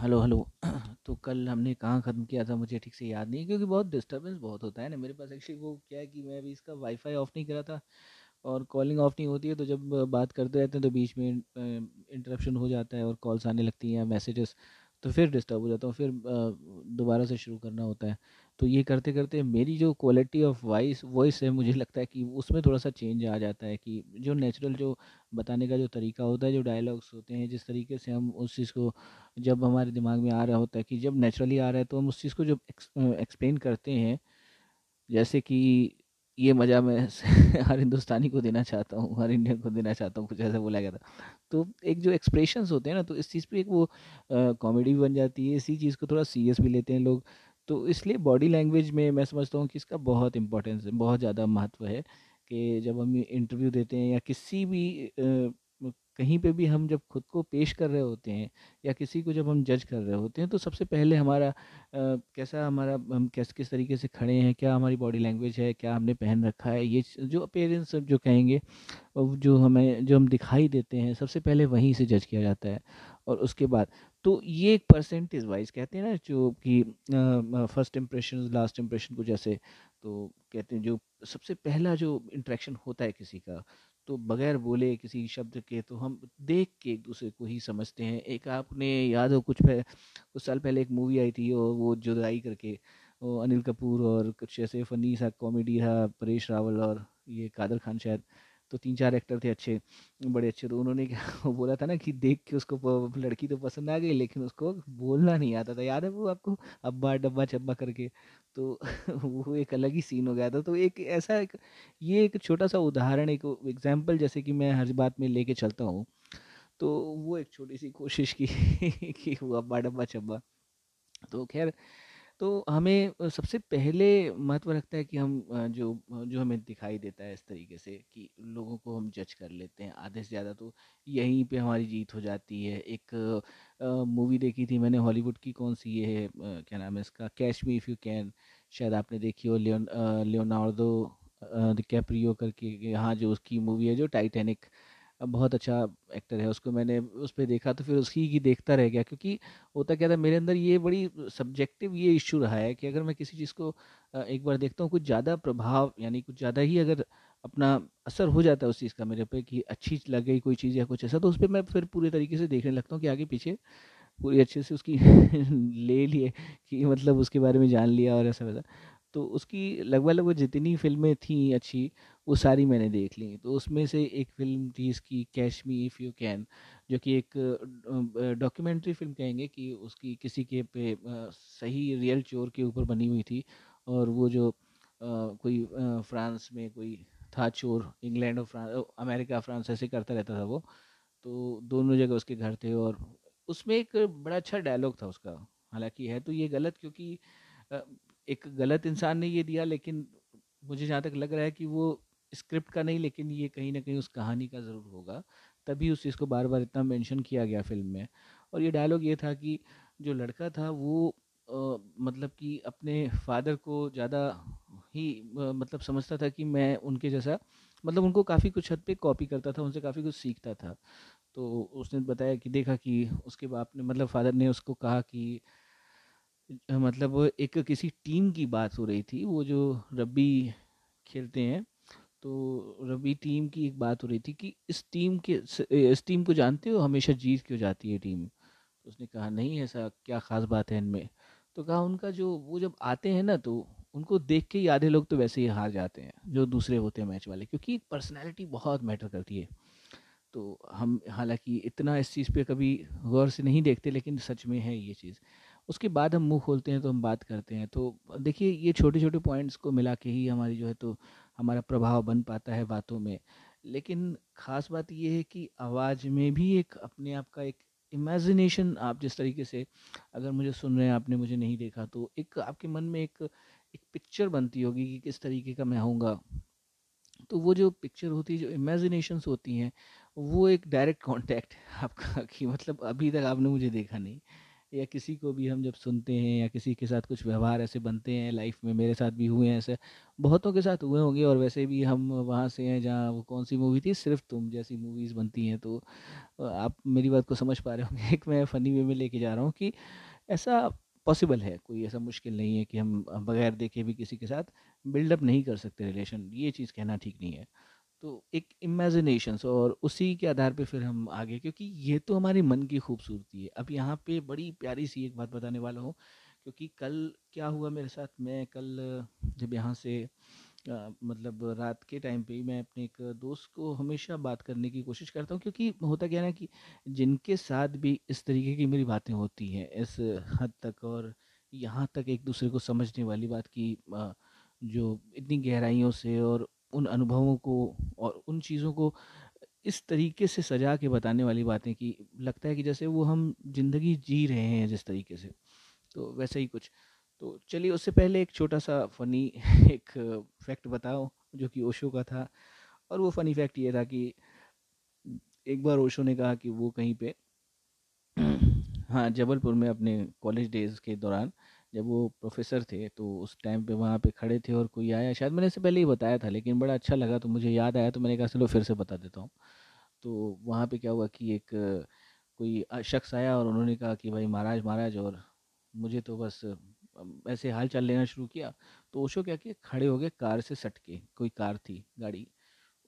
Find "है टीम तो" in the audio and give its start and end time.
237.92-238.88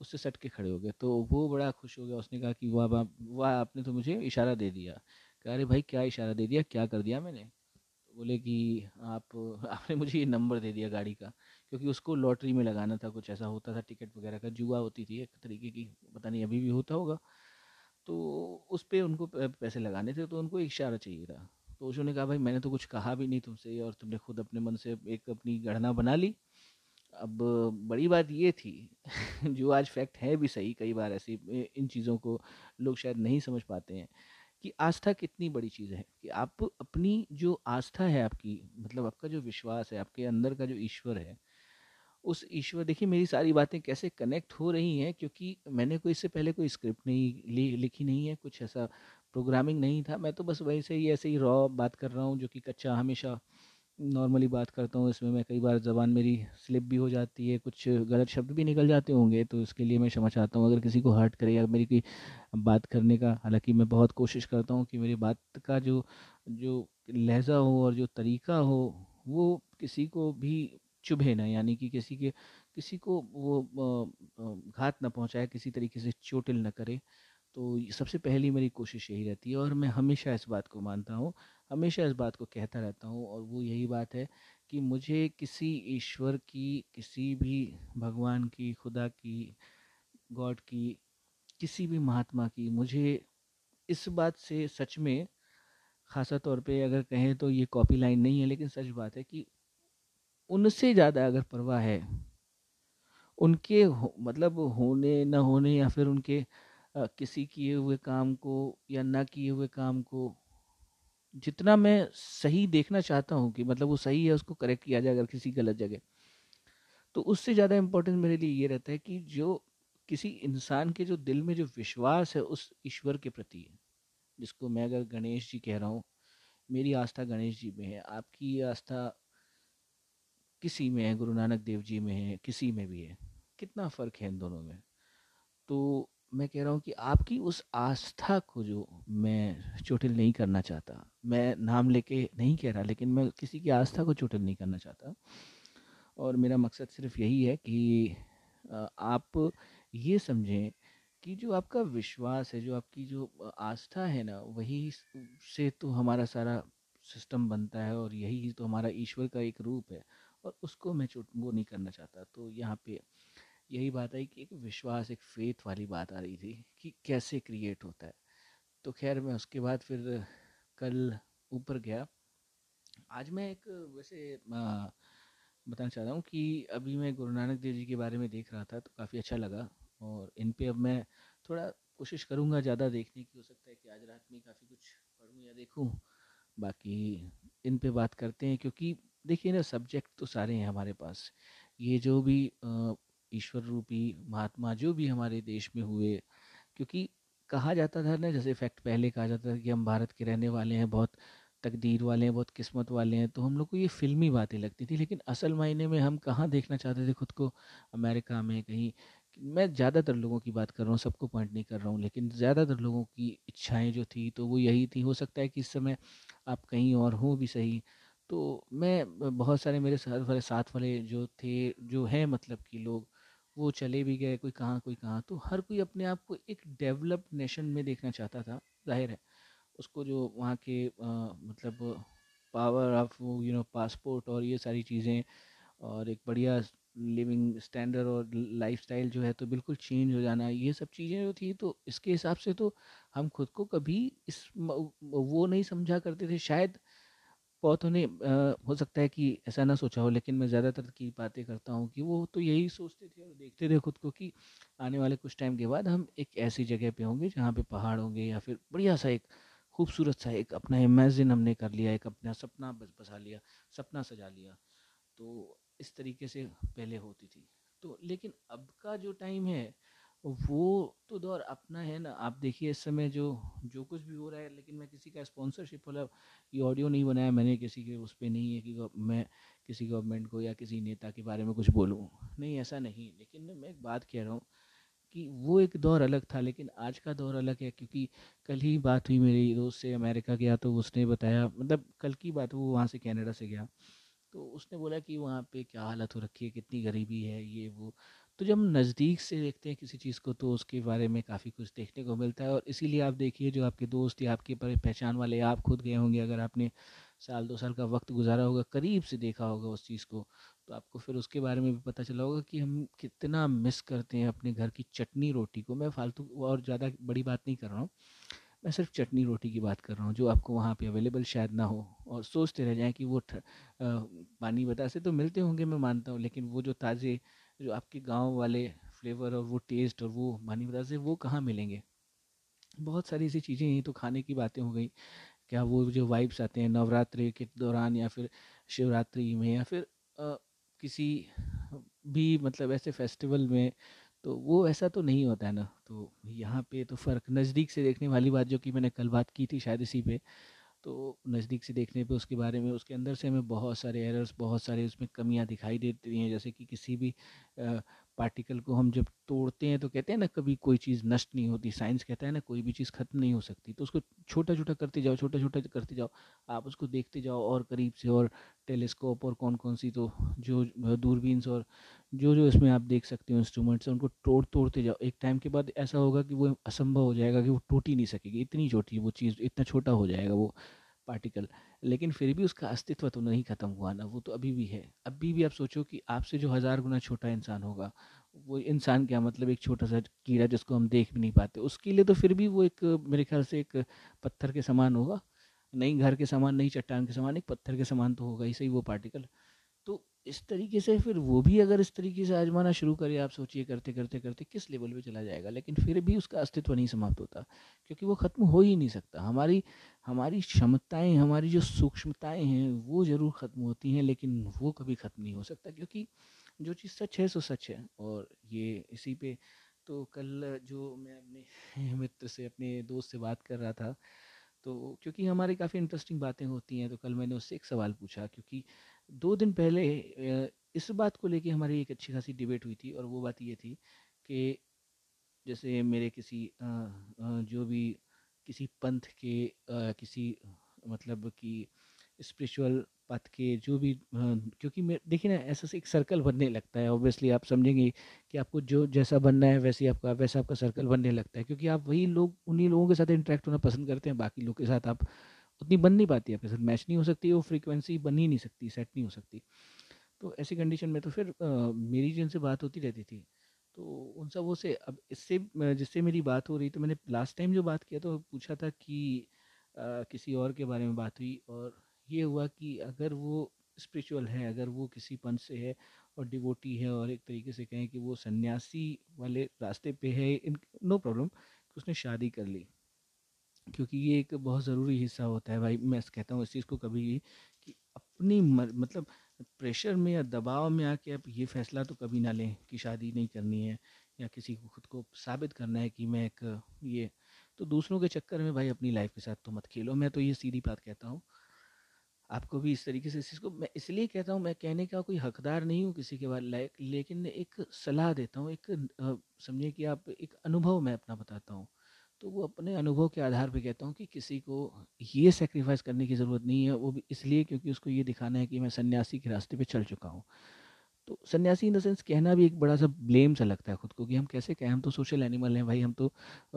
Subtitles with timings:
[0.01, 2.69] उससे सट के खड़े हो गए। तो वो बड़ा खुश हो गया, उसने कहा कि,
[2.69, 5.01] वाह वाह आपने तो मुझे इशारा दे दिया।
[5.45, 7.49] कह अरे भाई, क्या इशारा दे दिया, क्या कर दिया मैंने?
[8.17, 9.25] बोले कि आप,
[9.71, 11.33] आपने मुझे ये नंबर दे दिया गाड़ी का,
[11.71, 15.05] क्योंकि उसको लॉटरी में लगाना था, कुछ ऐसा होता था, टिकट वगैरह का, जुआ होती
[15.05, 17.19] थी एक तरीके की, पता नहीं अभी भी होता होगा।
[18.07, 21.49] तो उस पर उनको पैसे लगाने थे तो उनको इशारा चाहिए था।
[21.81, 24.61] तो उसने कहा, भाई, मैंने तो कुछ कहा भी नहीं तुमसे और तुमने खुद अपने
[24.61, 26.35] मन से एक अपनी गणना बना ली।
[27.13, 27.39] अब
[27.89, 28.91] बड़ी बात ये थी,
[29.45, 31.35] जो आज फैक्ट है भी सही, कई बार ऐसी,
[31.77, 32.41] इन चीज़ों को
[32.81, 34.09] लोग शायद नहीं समझ पाते हैं।
[34.65, 39.29] कि आस्था कितनी बड़ी चीज़ है, कि आप अपनी जो आस्था है आपकी मतलब आपका
[39.29, 41.37] जो विश्वास है, आपके अंदर का जो ईश्वर है,
[42.25, 46.29] उस ईश्वर, देखिए मेरी सारी बातें कैसे कनेक्ट हो रही हैं, क्योंकि मैंने कोई इससे
[46.29, 48.87] पहले कोई स्क्रिप्ट नहीं लिखी नहीं है, कुछ ऐसा
[49.35, 52.39] प्रोग्रामिंग नहीं था, मैं तो बस वैसे ही ऐसे ही रॉ बात कर रहा हूँ,
[52.39, 53.39] जो कि कच्चा हमेशा
[53.99, 57.59] नॉर्मली बात करता हूँ, इसमें मैं कई बार ज़बान मेरी स्लिप भी हो जाती है,
[57.59, 60.81] कुछ गलत शब्द भी निकल जाते होंगे तो इसके लिए मैं क्षमा चाहता हूँ। अगर
[60.81, 62.03] किसी को हर्ट करे या मेरी कोई
[62.57, 66.05] बात करने का, हालाँकि मैं बहुत कोशिश करता हूँ कि मेरी बात का जो
[66.51, 68.95] जो लहजा हो और जो तरीका हो,
[69.29, 72.31] वो किसी को भी चुभे ना, यानी कि किसी के,
[72.77, 73.63] किसी को वो
[74.71, 77.01] घात ना पहुँचाए, किसी तरीके से चोटिल ना करे।
[77.57, 81.15] तो सबसे पहली मेरी कोशिश यही रहती है और मैं हमेशा इस बात को मानता
[81.15, 81.33] हूँ
[81.73, 84.29] हमेशा इस बात को कहता रहता हूँ और वो यही बात है
[84.71, 89.57] कि मुझे किसी ईश्वर की किसी भी भगवान की खुदा की
[90.33, 90.99] गॉड की
[91.61, 93.25] किसी भी महात्मा की मुझे
[93.89, 95.27] इस बात से सच में
[96.11, 99.23] ख़ासा तौर पे अगर कहें तो ये कॉपी लाइन नहीं है लेकिन सच बात है
[99.23, 99.47] कि
[100.51, 102.01] उनसे ज़्यादा अगर परवाह है
[103.39, 106.47] उनके हो, मतलब होने न होने या फिर उनके
[106.97, 110.37] आ, किसी किए हुए काम को या ना किए हुए काम को
[111.35, 115.13] जितना मैं सही देखना चाहता हूँ कि मतलब वो सही है, उसको करेक्ट किया जाए
[115.13, 116.01] अगर किसी गलत जगह।
[117.15, 119.65] तो उससे ज़्यादा इम्पोर्टेंस मेरे लिए ये रहता है कि जो
[120.09, 123.79] किसी इंसान के जो दिल में जो विश्वास है, उस ईश्वर के प्रति है।
[124.39, 126.03] जिसको मैं अगर गणेश जी कह रहा हूँ,
[126.71, 129.19] मेरी आस्था गणेश जी में है, आपकी आस्था
[130.63, 133.17] किसी में है, गुरु नानक देव जी में है, किसी में भी है,
[133.59, 134.83] कितना फ़र्क है इन दोनों में?
[135.69, 140.61] तो मैं कह रहा हूँ कि आपकी उस आस्था को जो मैं चोटिल नहीं करना
[140.61, 140.95] चाहता,
[141.27, 144.79] मैं नाम लेके नहीं कह रहा, लेकिन मैं किसी की आस्था को चोटिल नहीं करना
[144.79, 145.15] चाहता।
[146.19, 148.17] और मेरा मकसद सिर्फ़ यही है कि
[148.99, 149.53] आप
[149.95, 150.71] ये समझें
[151.25, 154.91] कि जो आपका विश्वास है, जो आपकी जो आस्था है ना, वही
[155.57, 156.63] से तो हमारा सारा
[157.07, 160.03] सिस्टम बनता है और यही तो हमारा ईश्वर का एक रूप है
[160.45, 163.01] और उसको मैं चोट, वो नहीं करना चाहता। तो यहाँ पे
[163.73, 167.41] यही बात आई कि एक विश्वास, एक फेथ वाली बात आ रही थी कि कैसे
[167.41, 168.15] क्रिएट होता है।
[168.85, 170.25] तो खैर मैं उसके बाद फिर
[170.79, 171.19] कल
[171.53, 172.07] ऊपर गया।
[173.13, 174.39] आज मैं एक वैसे
[175.67, 178.65] बताना चाहता हूँ कि अभी मैं गुरु नानक देव जी के बारे में देख रहा
[178.65, 179.69] था तो काफ़ी अच्छा लगा
[180.01, 181.03] और इन पे अब मैं
[181.49, 184.79] थोड़ा कोशिश करूँगा ज़्यादा देखने की। हो सकता है कि आज रात में काफ़ी कुछ
[185.21, 185.91] पढ़ूँ या देखूँ।
[186.59, 186.97] बाकी
[187.65, 188.95] इन पे बात करते हैं क्योंकि
[189.27, 191.31] देखिए ना सब्जेक्ट तो सारे हैं हमारे पास।
[191.81, 192.39] ये जो भी
[193.33, 196.17] ईश्वर रूपी महात्मा जो भी हमारे देश में हुए,
[196.77, 197.09] क्योंकि
[197.51, 200.49] कहा जाता था ना, जैसे फैक्ट पहले कहा जाता था कि हम भारत के रहने
[200.51, 201.13] वाले हैं, बहुत
[201.65, 204.87] तकदीर वाले हैं, बहुत किस्मत वाले हैं तो हम लोग को ये फ़िल्मी बातें लगती
[204.87, 207.53] थी, लेकिन असल मायने में हम कहाँ देखना चाहते थे खुद को?
[207.95, 208.93] अमेरिका में कहीं,
[209.39, 212.29] मैं ज़्यादातर लोगों की बात कर रहा हूँ, सबको पॉइंट नहीं कर रहा हूँ, लेकिन
[212.31, 215.69] ज़्यादातर लोगों की इच्छाएँ जो थी तो वो यही थी, हो सकता है कि इस
[215.69, 215.97] समय
[216.49, 217.83] आप कहीं और हों भी सही।
[218.31, 222.79] तो मैं, बहुत सारे मेरे साथ वाले साथ वाले जो थे, जो हैं मतलब कि
[222.81, 223.09] लोग
[223.57, 226.63] वो चले भी गए कोई कहाँ कोई कहाँ। तो हर कोई अपने आप को एक
[226.79, 229.19] डेवलप्ड नेशन में देखना चाहता था ज़ाहिर है।
[229.79, 232.05] उसको जो वहाँ के आ, मतलब
[232.55, 235.23] power of you know passport और ये सारी चीज़ें
[235.83, 236.61] और एक बढ़िया
[236.99, 241.33] लिविंग स्टैंडर्ड और लाइफस्टाइल जो है तो बिल्कुल चेंज हो जाना ये सब चीज़ें जो
[241.35, 242.75] थी तो इसके हिसाब से तो
[243.15, 246.79] हम खुद को कभी इस वो नहीं समझा करते थे। शायद
[247.63, 248.07] बहुत उन्हें
[248.69, 251.89] हो सकता है कि ऐसा ना सोचा हो, लेकिन मैं ज़्यादातर की बातें करता हूँ
[251.89, 254.33] कि वो तो यही सोचते थे और देखते थे खुद को कि
[254.81, 257.99] आने वाले कुछ टाइम के बाद हम एक ऐसी जगह पे होंगे जहाँ पे पहाड़
[258.01, 259.27] होंगे या फिर बढ़िया सा एक
[259.75, 263.41] खूबसूरत सा एक अपना इमेजिन हमने कर लिया, एक अपना सपना बस बसा लिया,
[263.75, 264.57] सपना सजा लिया।
[265.19, 267.49] तो इस तरीके से पहले होती थी।
[267.83, 269.65] तो लेकिन अब का जो टाइम है
[270.25, 273.25] वो तो दौर अपना है ना। आप देखिए इस समय जो
[273.67, 276.07] जो कुछ भी हो रहा है, लेकिन मैं किसी का स्पॉन्सरशिप वाला
[276.53, 279.25] ये ऑडियो नहीं बनाया, मैंने किसी के उस पर नहीं है कि मैं
[279.69, 283.43] किसी गवर्नमेंट को या किसी नेता के बारे में कुछ बोलूँ। नहीं, ऐसा नहीं लेकिन
[283.53, 284.43] मैं एक बात कह रहा हूँ
[285.15, 288.09] कि वो एक दौर अलग था, लेकिन आज का दौर अलग है, क्योंकि
[288.49, 292.33] कल ही बात हुई मेरी दोस्त से अमेरिका गया तो उसने बताया मतलब कल की
[292.33, 293.67] बात वो वहाँ से कनाडा से गया
[294.33, 297.69] तो उसने बोला कि वहाँ पे क्या हालत हो रखी है, कितनी गरीबी है, ये
[297.69, 297.95] वो।
[298.43, 301.51] तो जब हम नज़दीक से देखते हैं किसी चीज़ को तो उसके बारे में काफ़ी
[301.51, 305.17] कुछ देखने को मिलता है और इसीलिए आप देखिए, जो आपके दोस्त या आपके पहचान
[305.17, 306.71] वाले आप खुद गए होंगे, अगर आपने
[307.21, 310.27] साल, दो साल का वक्त गुजारा होगा, करीब से देखा होगा उस चीज़ को
[310.69, 314.19] तो आपको फिर उसके बारे में भी पता चला होगा कि हम कितना मिस करते
[314.19, 317.69] हैं अपने घर की चटनी रोटी को। मैं फालतू और ज़्यादा बड़ी बात नहीं कर
[317.69, 317.89] रहा हूँ,
[318.65, 321.53] मैं सिर्फ़ चटनी रोटी की बात कर रहा हूँ, जो आपको वहाँ पे अवेलेबल शायद
[321.53, 323.21] ना हो और सोचते रह जाएँ कि वो
[323.81, 327.19] पानी बता से तो मिलते होंगे, मैं मानता हूँ, लेकिन वो जो ताज़े
[327.61, 331.41] जो आपके गाँव वाले फ्लेवर और वो टेस्ट और वो मानी बता से वो कहाँ
[331.43, 331.83] मिलेंगे?
[332.81, 334.91] बहुत सारी ऐसी चीज़ें हैं तो खाने की बातें हो गई।
[335.51, 338.31] क्या वो जो वाइब्स आते हैं नवरात्रि के दौरान या फिर
[338.71, 339.87] शिवरात्रि में या फिर
[340.19, 340.35] आ,
[340.81, 341.09] किसी
[342.09, 343.73] भी मतलब ऐसे फेस्टिवल में
[344.25, 345.69] तो वो ऐसा तो नहीं होता है ना?
[345.87, 349.31] तो यहाँ पे तो फ़र्क नज़दीक से देखने वाली बात जो कि मैंने कल बात
[349.31, 350.21] की थी शायद इसी पे
[350.85, 354.33] तो नज़दीक से देखने पे उसके बारे में, उसके अंदर से हमें बहुत सारे एरर्स
[354.39, 357.15] बहुत सारे उसमें कमियाँ दिखाई देती हैं। जैसे कि किसी भी
[358.19, 361.49] पार्टिकल को हम जब तोड़ते हैं तो कहते हैं ना, कभी कोई चीज़ नष्ट नहीं
[361.49, 364.55] होती। साइंस कहता है ना, कोई भी चीज़ ख़त्म नहीं हो सकती। तो उसको छोटा
[364.55, 366.09] छोटा करते जाओ छोटा छोटा करते जाओ।
[366.49, 368.31] आप उसको देखते जाओ और करीब से और
[368.67, 371.65] टेलीस्कोप और कौन कौन सी तो जो दूरबीन्स और
[372.13, 375.49] जो जो इसमें आप देख सकते हो इंस्ट्रूमेंट्स उनको तोड़, तोड़ते जाओ। एक टाइम के
[375.49, 378.69] बाद ऐसा होगा कि वो असंभव हो जाएगा कि वो टूट ही नहीं सकेगी। इतनी
[378.71, 380.55] छोटी वो चीज़, इतना छोटा हो जाएगा वो
[381.09, 381.49] पार्टिकल।
[381.83, 384.83] लेकिन फिर भी उसका अस्तित्व तो नहीं ख़त्म हुआ ना, वो तो अभी भी है।
[385.07, 387.91] अभी भी आप सोचो कि आपसे जो हज़ार गुना छोटा इंसान होगा,
[388.37, 391.93] वो इंसान क्या मतलब एक छोटा सा कीड़ा जिसको हम देख भी नहीं पाते, उसके
[391.93, 393.85] लिए तो फिर भी वो एक, मेरे ख्याल से एक
[394.23, 395.21] पत्थर के समान होगा।
[395.73, 398.53] नहीं घर के समान, नहीं चट्टान के समान, एक पत्थर के समान तो होगा ही,
[398.55, 399.27] सही वो पार्टिकल
[400.27, 403.65] इस तरीके से फिर वो भी अगर इस तरीके से आजमाना शुरू करे, आप सोचिए
[403.65, 407.21] करते करते करते किस लेवल पे चला जाएगा, लेकिन फिर भी उसका अस्तित्व नहीं समाप्त
[407.21, 407.41] होता,
[407.87, 409.63] क्योंकि वो ख़त्म हो ही नहीं सकता। हमारी
[410.07, 415.23] हमारी क्षमताएँ, हमारी जो सूक्ष्मताएँ हैं, वो ज़रूर ख़त्म होती हैं, लेकिन वो कभी ख़त्म
[415.23, 416.07] नहीं हो सकता, क्योंकि
[416.61, 419.37] जो चीज़ सच है, सो सच है। और ये इसी पे
[419.89, 421.45] तो कल जो मैं अपने
[421.99, 423.95] मित्र से, अपने दोस्त से बात कर रहा था
[424.67, 428.27] तो क्योंकि हमारी काफ़ी इंटरेस्टिंग बातें होती हैं तो कल मैंने उससे एक सवाल पूछा,
[428.29, 428.65] क्योंकि
[429.11, 429.85] दो दिन पहले
[430.75, 433.55] इस बात को लेके हमारी एक अच्छी खासी डिबेट हुई थी और वो बात ये
[433.57, 433.75] थी
[434.29, 434.59] कि
[435.47, 437.85] जैसे मेरे किसी जो भी
[438.49, 439.35] किसी पंथ के
[440.01, 440.37] किसी
[440.89, 441.67] मतलब कि
[442.21, 446.91] स्पिरिचुअल पथ के जो भी क्योंकि मैं, देखिए ना, ऐसा एक सर्कल बनने लगता है।
[446.93, 447.91] ऑब्वियसली आप समझेंगे
[448.31, 451.67] कि आपको जो जैसा बनना है, वैसे आपका, वैसा आपका सर्कल बनने लगता है। क्योंकि
[451.69, 454.67] आप वही लोग, उन्हीं लोगों के साथ इंटरेक्ट होना पसंद करते हैं, बाकी लोग के
[454.67, 455.07] साथ आप
[455.63, 458.39] उतनी बन नहीं पाती आपके साथ मैच नहीं हो सकती वो फ्रीक्वेंसी बन ही नहीं
[458.39, 459.43] सकती सेट नहीं हो सकती।
[460.21, 463.25] तो ऐसी कंडीशन में तो फिर आ, मेरी जिनसे बात होती रहती थी
[463.77, 463.85] तो
[464.17, 465.39] उन सब वो से अब इससे
[465.75, 468.71] जिससे मेरी बात हो रही तो मैंने लास्ट टाइम जो बात किया तो पूछा था
[468.71, 469.27] कि
[469.75, 474.27] आ, किसी और के बारे में बात हुई और ये हुआ कि अगर वो स्पिरिचुअल
[474.27, 475.75] है अगर वो किसी पंथ से है
[476.17, 478.85] और डिवोटी है और एक तरीके से कहें कि वो सन्यासी
[479.19, 481.31] वाले रास्ते पे है इन नो प्रॉब्लम
[481.77, 482.67] उसने शादी कर ली।
[483.67, 486.77] क्योंकि ये एक बहुत ज़रूरी हिस्सा होता है भाई मैं कहता हूँ इस चीज़ को
[486.79, 487.19] कभी
[487.63, 489.07] कि अपनी मर, मतलब
[489.59, 493.13] प्रेशर में या दबाव में आके आप ये फैसला तो कभी ना लें कि शादी
[493.13, 493.79] नहीं करनी है
[494.19, 497.11] या किसी को खुद को साबित करना है कि मैं एक ये
[497.61, 500.21] तो दूसरों के चक्कर में भाई अपनी लाइफ के साथ तो मत खेलो। मैं तो
[500.21, 501.23] ये सीधी बात कहता हूँ।
[502.31, 505.01] आपको भी इस तरीके से इस चीज़ को मैं इसलिए कहता हूँ मैं कहने का
[505.03, 508.67] कोई हकदार नहीं हूँ किसी के बारे लेकिन एक सलाह देता हूँ एक
[509.41, 511.67] समझिए कि आप एक अनुभव मैं अपना बताता हूँ।
[512.23, 516.07] तो वो अपने अनुभव के आधार पे कहता हूँ कि किसी को ये सेक्रीफाइस करने
[516.07, 519.19] की ज़रूरत नहीं है, वो भी इसलिए क्योंकि उसको ये दिखाना है कि मैं सन्यासी
[519.19, 520.23] के रास्ते पे चल चुका हूँ।
[521.09, 523.93] तो सन्यासी इन द सेंस कहना भी एक बड़ा सा ब्लेम सा लगता है खुद
[523.93, 526.13] को कि हम कैसे कहें, हम तो सोशल एनिमल हैं भाई, हम तो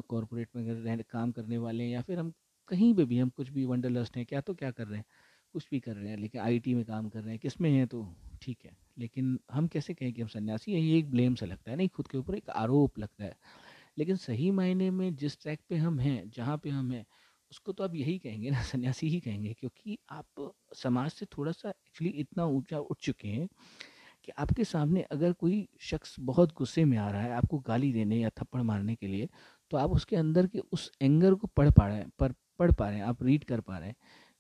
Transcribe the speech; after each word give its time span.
कॉरपोरेट 0.10 0.50
में 0.56 0.74
रह, 0.74 1.02
काम 1.02 1.32
करने 1.32 1.58
वाले 1.58 1.84
हैं 1.84 1.92
या 1.92 2.02
फिर 2.02 2.20
हम 2.20 2.34
कहीं 2.68 2.94
पे 2.94 3.06
भी, 3.06 3.18
हम 3.20 3.30
कुछ 3.30 3.50
भी 3.50 3.66
वंडरलस्ट 3.66 4.18
हैं, 4.18 4.26
क्या 4.26 4.42
तो 4.42 4.54
क्या 4.54 4.72
कर 4.72 4.88
रहे 4.88 4.98
हैं, 4.98 5.06
कुछ 5.54 5.68
भी 5.72 5.80
कर 5.80 5.96
रहे 5.96 6.10
हैं, 6.10 6.18
लेकिन 6.18 6.42
आईटी 6.42 6.74
में 6.74 6.86
काम 6.86 7.10
कर 7.10 7.20
रहे 7.20 7.32
हैं, 7.32 7.40
किसमें 7.40 7.72
हैं 7.72 7.88
तो 7.88 8.08
ठीक 8.42 8.58
है। 8.66 8.72
लेकिन 9.00 9.40
हम 9.52 9.68
कैसे 9.68 9.94
कहें 9.94 10.14
कि 10.14 10.22
हम 10.22 10.28
सन्यासी 10.28 10.74
हैं, 10.74 10.82
ये 10.82 10.98
एक 10.98 11.12
ब्लेम 11.12 11.36
सा 11.36 11.46
लगता 11.46 11.72
है, 11.72 11.78
नहीं, 11.78 11.90
खुद 11.90 12.08
के 12.08 12.18
ऊपर 12.18 12.36
एक 12.36 12.50
आरोप 12.50 13.00
लगता 13.00 13.24
है। 13.24 13.38
लेकिन 13.98 14.16
सही 14.16 14.50
मायने 14.52 14.90
में 14.92 15.16
जिस 15.16 15.42
ट्रैक 15.42 15.60
पे 15.70 15.76
हम 15.76 16.00
हैं, 16.00 16.30
जहाँ 16.30 16.58
पे 16.58 16.70
हम 16.70 16.92
हैं, 16.92 17.06
उसको 17.52 17.72
तो 17.72 17.84
आप 17.84 17.96
यही 17.96 18.18
कहेंगे 18.20 18.50
ना, 18.50 18.62
सन्यासी 18.64 19.10
ही 19.10 19.20
कहेंगे, 19.20 19.54
क्योंकि 19.54 19.98
आप 20.12 20.52
समाज 20.76 21.12
से 21.12 21.26
थोड़ा 21.38 21.52
सा 21.52 21.70
एक्चुअली 21.70 22.12
इतना 22.20 22.46
ऊँचा 22.46 22.80
उठ 22.80 22.98
चुके 23.02 23.28
हैं 23.28 23.48
कि 24.26 24.32
आपके 24.40 24.64
सामने 24.64 25.02
अगर 25.12 25.34
कोई 25.34 25.68
शख्स 25.82 26.16
बहुत 26.20 26.54
गुस्से 26.58 26.86
में 26.86 26.98
आ 26.98 27.10
रहा 27.12 27.22
है 27.22 27.32
आपको 27.34 27.60
गाली 27.60 27.92
देने 27.94 28.18
या 28.18 28.30
थप्पड़ 28.40 28.62
मारने 28.62 28.96
के 28.96 29.08
लिए 29.08 29.28
तो 29.72 29.78
आप 29.78 29.92
उसके 29.92 30.16
अंदर 30.16 30.48
के 30.48 30.60
उस 30.74 30.92
एंगर 31.02 31.34
को 31.36 31.48
पढ़ 31.48 31.70
पा 31.72 31.88
रहे 31.88 31.98
हैं, 31.98 32.12
पर 32.20 32.34
पढ़ 32.60 32.72
पा 32.72 32.90
रहे 32.90 32.98
हैं, 32.98 33.06
आप 33.06 33.24
रीड 33.24 33.44
कर 33.44 33.62
पा 33.62 33.78
रहे 33.78 33.88
हैं 33.90 33.96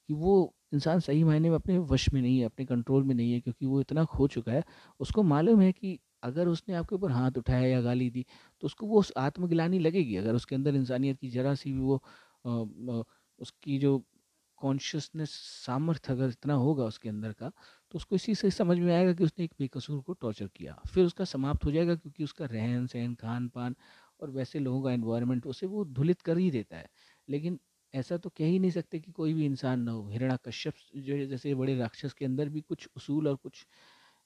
कि 0.10 0.14
वो 0.14 0.54
इंसान 0.74 1.00
सही 1.00 1.24
मायने 1.24 1.50
में 1.50 1.56
अपने 1.56 1.78
वश 1.80 2.10
में 2.14 2.22
नहीं 2.22 2.40
है, 2.40 2.46
अपने 2.46 2.66
कंट्रोल 2.66 3.04
में 3.04 3.16
नहीं 3.16 3.32
है, 3.34 3.40
क्योंकि 3.42 3.66
वो 3.66 3.82
इतना 3.82 4.04
खो 4.06 4.28
चुका 4.28 4.52
है। 4.52 4.64
उसको 5.00 5.24
मालूम 5.24 5.62
है 5.62 5.72
कि 5.72 6.00
अगर 6.25 6.48
उसने 6.48 6.75
आपके 6.75 6.96
ऊपर 6.96 7.12
हाथ 7.12 7.38
उठाया 7.38 7.67
या 7.67 7.82
गाली 7.82 8.10
दी 8.10 8.25
तो 8.63 8.65
उसको 8.67 8.88
वो 8.88 9.00
उस 9.00 9.12
आत्मगिलानी 9.20 9.79
लगेगी। 9.79 10.15
अगर 10.17 10.36
उसके 10.36 10.55
अंदर 10.55 10.75
इंसानियत 10.75 11.20
की 11.20 11.29
जरा 11.32 11.53
सी 11.55 11.72
भी 11.74 11.79
वो 11.82 11.98
आ, 12.46 13.01
उसकी 13.39 13.77
जो 13.79 13.98
कॉन्शियसनेस 14.62 15.29
सामर्थ्य 15.65 16.13
अगर 16.13 16.29
इतना 16.29 16.53
होगा 16.55 16.84
उसके 16.86 17.10
अंदर 17.10 17.32
का 17.34 17.50
तो 17.91 17.98
उसको 17.98 18.15
इसी 18.15 18.36
से 18.36 18.50
समझ 18.51 18.77
में 18.79 18.94
आएगा 18.96 19.13
कि 19.13 19.24
उसने 19.24 19.46
एक 19.46 19.51
बेकसूर 19.60 20.01
को 20.01 20.13
टॉर्चर 20.13 20.48
किया। 20.55 20.74
फिर 20.88 21.05
उसका 21.05 21.25
समाप्त 21.25 21.65
हो 21.65 21.72
जाएगा 21.72 21.96
क्योंकि 21.96 22.24
उसका 22.24 22.46
रहन 22.46 22.86
सहन 22.88 23.13
खान 23.15 23.48
पान 23.50 23.75
और 24.22 24.29
वैसे 24.32 24.60
लोगों 24.60 24.82
का 24.84 24.91
एनवायरनमेंट 24.91 25.46
उसे 25.48 25.67
वो 25.67 25.84
धुलित 25.88 26.22
कर 26.22 26.38
ही 26.38 26.50
देता 26.51 26.77
है। 26.77 26.89
लेकिन 27.27 27.60
ऐसा 27.94 28.17
तो 28.17 28.29
कह 28.29 28.46
ही 28.46 28.60
नहीं 28.60 28.72
सकते 28.72 29.00
कि 29.00 29.12
कोई 29.12 29.34
भी 29.34 29.46
इंसान 29.46 29.82
ना 29.82 29.91
हो। 29.91 30.08
हिरणा 30.10 30.36
कश्यप 30.46 30.74
जो 30.98 31.25
जैसे 31.27 31.53
बड़े 31.55 31.75
राक्षस 31.77 32.13
के 32.13 32.25
अंदर 32.25 32.50
भी 32.50 32.62
कुछ 32.62 32.88
उसूल 32.98 33.27
और 33.27 33.36
कुछ 33.36 33.65